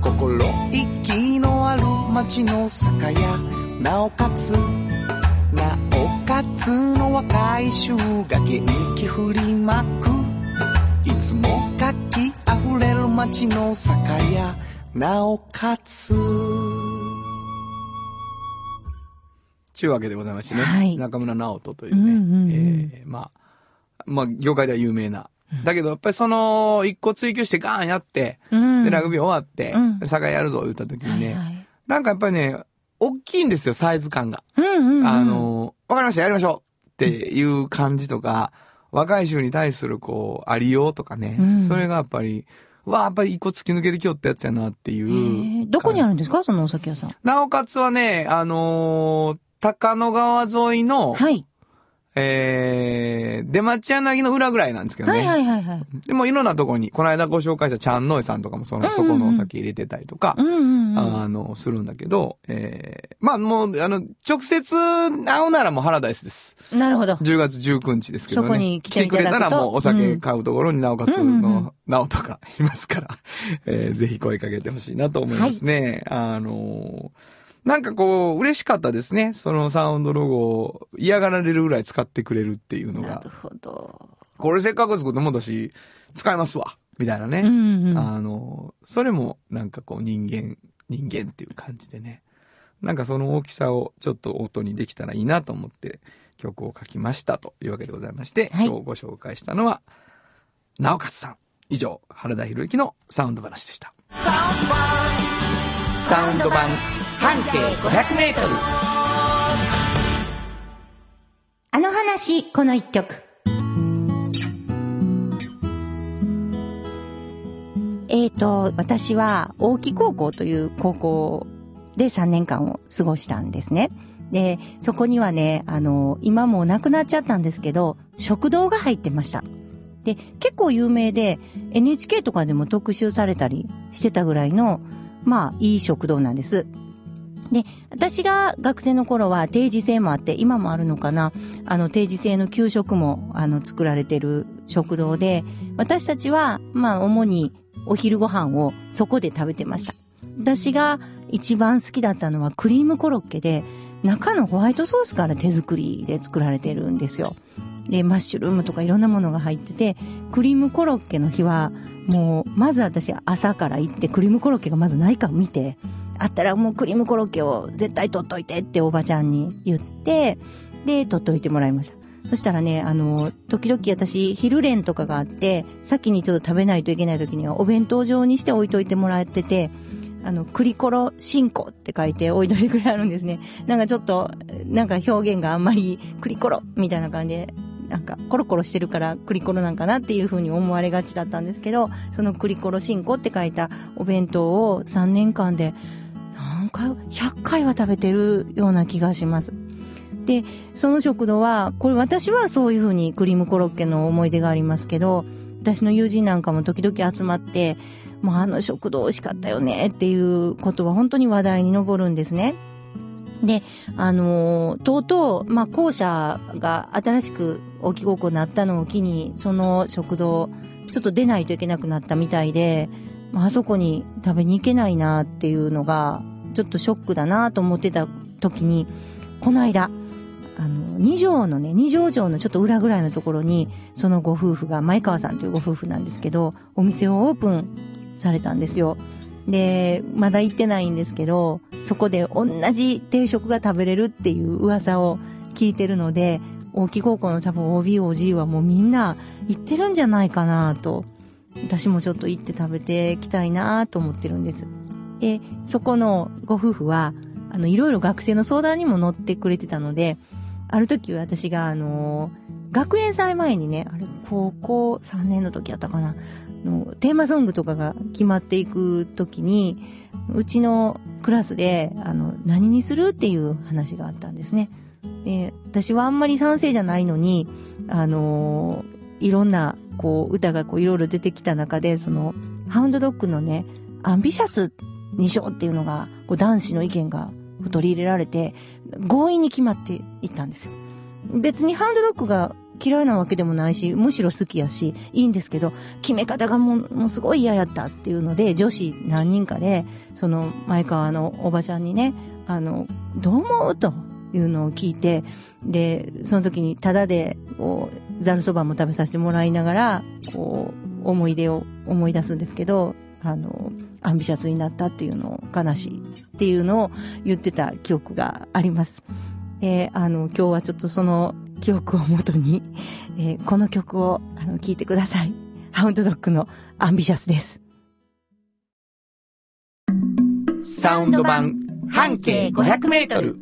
[0.00, 0.38] 心
[0.72, 1.82] 意気のある
[2.12, 3.38] 街の酒屋。
[3.80, 8.66] なおかつなおかつの若い衆が元
[8.96, 10.10] 気振りまく。
[11.04, 13.98] いつも活気あふれる街の酒
[14.34, 14.56] 屋
[14.94, 16.14] なおかつ。
[19.74, 20.62] ちゅうわけでございましてね。
[20.62, 20.96] はい。
[20.96, 22.50] 中村直人というね、うんうんうん。
[22.50, 25.28] えーまあ、まあ、業界では有名な。
[25.64, 28.84] だけど、やっぱりその、一個追求してガーンやって、うん。
[28.84, 30.08] で、ラグビー終わって、うん。
[30.08, 31.66] 酒屋やるぞ、言った時にね、はいはい。
[31.86, 32.56] なんかやっぱりね、
[33.00, 34.44] 大きいんですよ、サイズ感が。
[34.56, 38.52] うんうんうん、あの、わかりました、やりましょうっていう感じとか、
[38.90, 42.46] 若い衆に対するこう、ありようとかね、うんそれがやっぱり、
[42.86, 45.06] うわ、やっぱり一個突き抜けてきよったやつやなっていえう。
[45.08, 46.42] ーどこにあるんですか？
[46.42, 47.10] そのお酒屋さん。
[47.22, 51.46] なおかつはね、あのー高野川沿いの、はい。
[52.14, 55.26] えー、出町柳の裏ぐらいなんですけどね。
[55.26, 56.06] はいはいはいはい。
[56.06, 60.98] でもいろんなとこに、この間ご紹介したチャンノイさんとかもその、うんうんうんそこのお酒入れてたりとか、うんうんうん。
[61.22, 66.56] あの、するんだけど、えー、まあもう、あの、直接会うならもうハラダイスです。
[66.72, 67.14] なるほど。
[67.14, 68.48] 10月19日ですけどね。
[68.48, 73.18] そこに来てくと来てくれたらもうお酒買うところになおかつうんうんうんの、なおとかいますから、
[73.66, 76.04] えー、ぜひ声かけてほしいなと思いますね。
[76.06, 79.32] あのーなんかこう、嬉しかったですね。
[79.32, 83.30] そのサウンドロゴを嫌がられるぐらい使ってくれるっていうのがなる。
[83.30, 84.08] ほど。
[84.36, 85.72] これせっかく作ってもんだし、
[86.14, 86.76] 使いますわ。
[86.98, 87.42] みたいなね。
[87.44, 87.98] うんうん。
[87.98, 90.56] あの、それもなんかこう人間、
[90.88, 92.22] 人間っていう感じでね。
[92.80, 96.00] なんかその大きさをちょっと音にできたらいいなと思って
[96.36, 99.80] 曲を書きましたというわけでございまして、はい今日ご紹介したのは、
[100.78, 101.36] なおかつさん。
[101.68, 103.94] 以上、原田博之のサウンド話でした。
[106.08, 106.68] サウンド版
[107.20, 108.48] 半径500メートル。
[111.70, 113.14] あの話、この一曲。
[118.08, 121.46] えーと、私は大木高校という高校
[121.96, 123.90] で3年間を過ごしたんですね。
[124.32, 129.44] で、そこにはね、あの、今もうなくなっちゃったんですけど、食堂が入ってました。
[130.04, 131.38] で、結構有名で、
[131.72, 134.80] NHK とかでも特集されたりしてたぐらいの、
[135.24, 136.66] まあ、いい食堂なんです。
[137.50, 141.32] で、私が学生の頃は定時制もあって、今もあるのかな
[141.66, 145.44] あの、定時制の給食も、あの、作られてる食堂で、
[145.76, 147.52] 私たちは、まあ、主に
[147.86, 149.94] お昼ご飯をそこで食べてました。
[150.38, 150.98] 私が
[151.28, 153.64] 一番好きだったのはクリームコロッケで、
[154.02, 157.36] 中のホワイトソースから手作りで作られてるんですよ。
[157.88, 159.96] で、マッシュルームとかいろんなものが入ってて、
[160.32, 161.72] クリームコロッケの日は、
[162.06, 165.76] もう、まず私朝から行ってクリームコロッケがまずないか見て、
[166.18, 170.38] あったらもうクリームコロッケを絶対取っといてっておばちゃんに言って、
[170.86, 171.96] で、取っといてもらいました。
[172.30, 179.70] そしたらね、あの、時々私、昼練とかがあって、先にちょっと食べないといけない時にはお弁当状にして置いといてもらってて、
[180.24, 183.40] あの、クリコロシンコって書いて置いといてくれあるんですね。
[183.66, 184.30] なんかちょっと、
[184.66, 187.54] なんか表現があんまりクリコロみたいな感じで、
[187.92, 195.74] なんかコロコロしてるからクリコロなんかなっていう風に思われがちだったんですけど、そのクリコロシンコって書いたお弁当を3年間で
[196.34, 199.52] 何回、100回は食べてるような気がします。
[200.24, 200.42] で、
[200.74, 205.26] その食堂は、これ私はそういう風にクリームコロッケの思い出がありますけど、
[205.60, 207.76] 私の友人なんかも時々集まって、
[208.22, 212.54] もうあの食堂美味しかったよねっていうことは本当に話題に上るんですね。
[213.42, 213.62] で、
[213.96, 220.50] あのーとうとう、まあ、校舎が新しく大きごこなったのを機に、その食堂、
[220.92, 222.88] ちょっと出ないといけなくなったみたいで、
[223.32, 226.22] まああそこに食べに行けないなっていうのが、
[226.54, 228.06] ちょっとショックだなと思ってた
[228.40, 228.86] 時に、
[229.40, 229.90] この間、
[230.58, 237.68] あの、二条のね、二条城のちょっと裏ぐらいのところに、そのご夫婦が、前川さんというご夫婦なんですけど、お店をオープン
[238.18, 238.96] されたんですよ。
[239.48, 245.18] で、まだ行ってないんですけど、そこで同じ定食が食べれるっていう噂を
[245.54, 246.40] 聞いてるので、
[246.72, 249.16] 大木高校の多分 OB、OG はもうみんな
[249.48, 251.04] 行ってるんじゃないかなと、
[251.64, 254.66] 私もちょっと行って食べてきたいなと思ってるんです。
[255.20, 257.14] で、そこのご夫婦は、
[257.50, 260.16] あの、いろいろ学生の相談にも乗ってくれてたので、
[260.68, 262.30] ある時私が、あの
[262.70, 266.16] 学園祭前にね、あれ、高校3年の時やったかな、
[266.64, 269.84] のテーマソングとかが決まっていく時に、
[270.34, 274.70] うちのクラスで、あの、何にするっていう話があったんですね。
[275.24, 277.48] で、私はあんまり賛成じゃないのに、
[277.88, 278.84] あの
[279.22, 282.34] いろんな、こう、歌がこう、いろいろ出てきた中で、その、
[282.68, 283.64] ハウンドドッグのね、
[284.02, 284.72] アンビシャス
[285.14, 287.30] にしようっていうのが、こう、男子の意見が
[287.70, 288.54] 取り入れられて、
[289.08, 290.72] 強引に決まっていったんですよ。
[291.32, 295.72] 別にハウンドドッグが嫌いなわけでもないし、むしろ好きやし、いいんですけど、
[296.02, 299.84] 決め方がもう、もうすごい嫌やったっていうので、女子何人かで、
[300.16, 302.12] その、前川のおばちゃんにね、
[302.48, 303.94] あの、どう思うと
[304.32, 305.24] いうのを聞いて、
[305.64, 310.02] で、その時にタダで、こう、ざるそばも食べさせてもらいながら、
[310.32, 310.72] こ
[311.04, 313.72] う、思い出を思い出すんですけど、あの、
[314.02, 316.90] アンビシャスになったっていうのを悲しいっていうのを
[317.24, 319.02] 言ってた記憶があります。
[319.60, 322.62] えーあの、今日はちょっとその記憶をもとに、
[323.16, 325.32] えーこの曲を、あの、聴いてください。
[325.70, 327.60] ハウンドドッグのアンビシャスです。
[330.64, 331.60] サウンド版
[331.90, 333.41] 半径500メートル。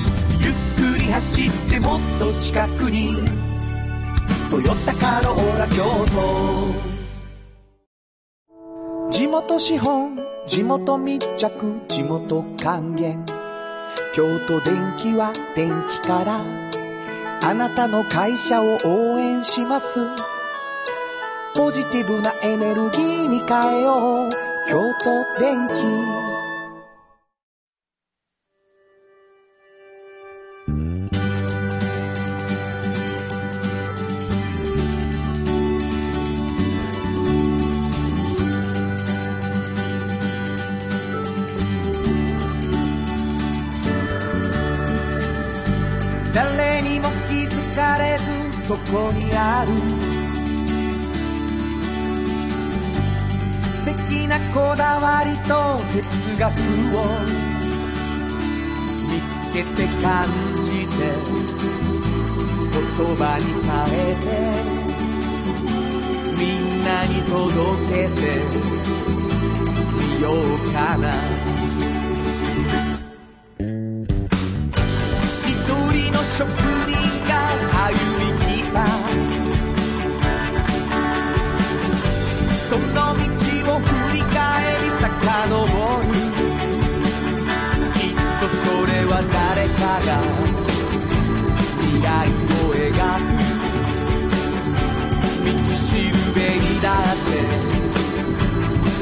[1.01, 3.15] ゆっくり走ってもっと近くに
[4.51, 6.91] 「トヨタカローラ京都」
[9.09, 13.25] 地元資本地元密着地元還元。
[14.13, 16.39] 京都電気は電気から
[17.41, 19.99] あなたの会社を応援します。
[21.55, 24.29] ポジティブなエネルギーに変えよう。
[24.67, 26.30] 京都電気
[55.25, 55.53] りと
[55.91, 55.99] 哲
[56.39, 56.47] 学
[56.97, 56.99] を
[59.07, 60.15] 見つけて感
[60.63, 60.91] じて
[62.71, 62.79] 言
[63.17, 64.25] 葉に変えて
[66.39, 67.37] みんなに届
[67.89, 68.21] けて
[69.93, 71.40] みようかな
[96.55, 97.29] にだって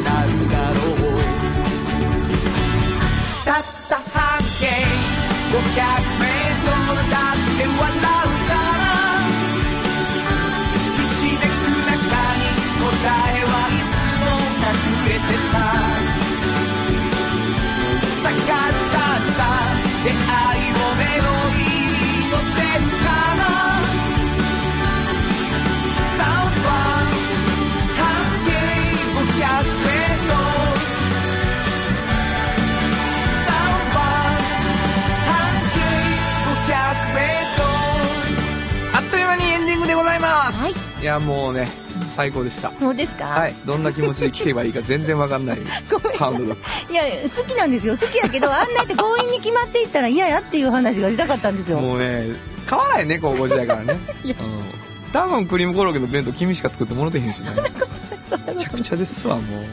[0.03, 1.19] なるだろう。
[3.45, 4.67] たった半径
[5.51, 6.28] 500メ
[41.19, 41.67] やもうね
[42.15, 42.71] 最高でした。
[42.71, 43.25] もうですか？
[43.25, 43.53] はい。
[43.65, 45.57] どんな気持ちで聞けばいいか全然わかんない。
[46.17, 46.45] ハードル。
[46.91, 47.95] いや好きなんですよ。
[47.97, 51.79] 好きやけど あんなって強引に決まっていったら嫌やっていう話がしたかったんですよ。
[51.79, 52.27] もうね
[52.65, 54.33] 買わないね高校時代からね、 うん、
[55.11, 57.49] 多分クリームコロッケの弁当君しか作ってもろてへんしね。
[58.45, 59.63] めちゃくちゃですわもう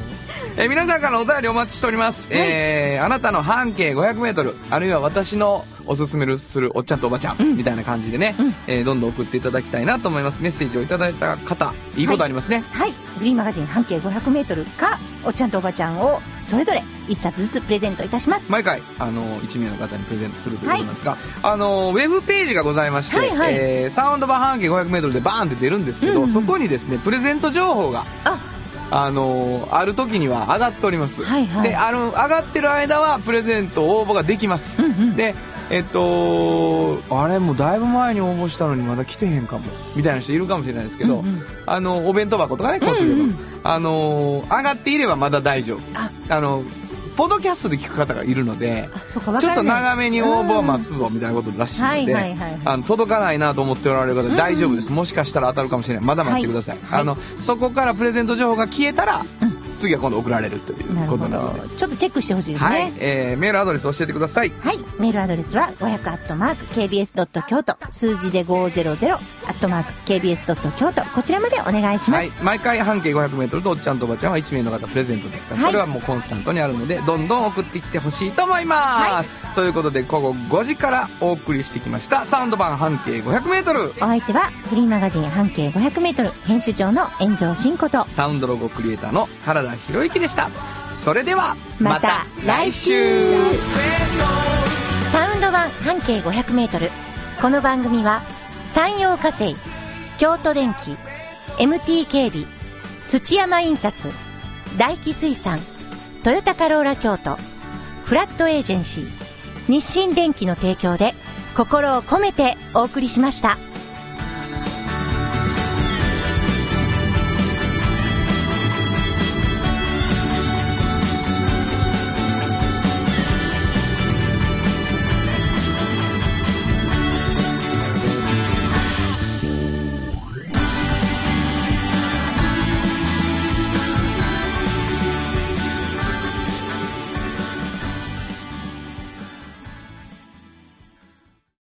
[0.58, 8.34] えー皆さんからのお便りお待ちしております、えーあなたの半径 500m あるいは私のおすすめするおっちゃんとおばちゃん、みたいな感じでね、
[8.66, 10.42] えーどんどん送っていただきたいなと思います。
[10.42, 12.04] メッセージをいただいた方い。
[12.04, 12.92] いことありますね、はい。
[13.18, 18.50] フリーマガジン半径 500m かおっちゃんとおばちゃんをそれぞれ1冊ずつプレゼントいたします。
[18.50, 23.54] 毎回あの1名の方にプレゼントするということなんですが、あのウェブページがございまして、はいはい。
[23.54, 26.28] えーサウンド版半径 500m でバーンって出るんですけど、うんうん。
[26.28, 28.38] そこにですねプレゼント情報があ
[28.90, 31.70] あのある時には上がっております、はいはい。
[31.70, 35.16] であの上がってる間はプレゼント応募ができます、うんうん。
[35.16, 35.34] で
[35.70, 39.64] えっとあれもうだいぶ前に応募したのにまだ来てへんかも。
[39.96, 41.42] みたいな人いるかもしれないですけど、うんうん。
[41.66, 45.80] あのお弁当箱とかねこうすれば、うんうんあの上がっていればまだ大丈夫。
[45.94, 46.08] あ。
[46.28, 46.62] あの
[47.16, 51.82] ポッドキャストで聞く方がいるのでちょっと長めに応募を待つぞみたいなことらしい。
[51.82, 52.36] ので、
[52.86, 56.04] 届かないなと思っておられる方大丈夫です、もしかしたら当たるかもしれない。
[56.04, 56.78] まだ待ってください。
[56.90, 59.24] あのそこからプレゼント情報が消えたら、
[59.76, 61.60] 次は今度送られるということなので。
[61.60, 62.86] どちょっとチェックしてほしいですはい。
[62.86, 64.52] ね、えーメールアドレス教えてください。
[64.60, 64.78] はい。
[64.98, 67.76] メールアドレスは500アットマーク KBS ドット京都。
[67.90, 69.18] 数字で500ア
[69.50, 71.02] ットマーク KBS ドット京都。
[71.10, 72.20] こちらまでお願いします。
[72.20, 75.72] はい、毎回半径 500m とおっちゃんとおばちゃんは1名の方プレゼントですから、はい。
[75.72, 79.68] それはもうコンスタントにあるのでどんどん送ってきてほしいと思います、とい。
[79.68, 82.24] うことで午後5時からお送りしてきました。
[82.24, 88.06] サウンド版半径 500m お相手はフリーマガジン半径500メートル編集長の炎上真子と。
[88.08, 90.50] サウンドロゴクリエイターの原田博之でした。
[90.92, 93.32] それではまた来週。
[95.12, 96.90] サウンド版半径500メートル。
[97.40, 98.22] この番組は
[98.64, 99.54] 山陽火星
[100.18, 100.96] 京都電機
[101.58, 102.46] MT 警備
[103.08, 104.08] 土山印刷
[104.78, 105.60] 大気水産
[106.22, 107.36] トヨタカローラ京都
[108.04, 109.08] フラットエージェンシー
[109.68, 111.12] 日清電機の提供で
[111.54, 113.58] 心を込めてお送りしました。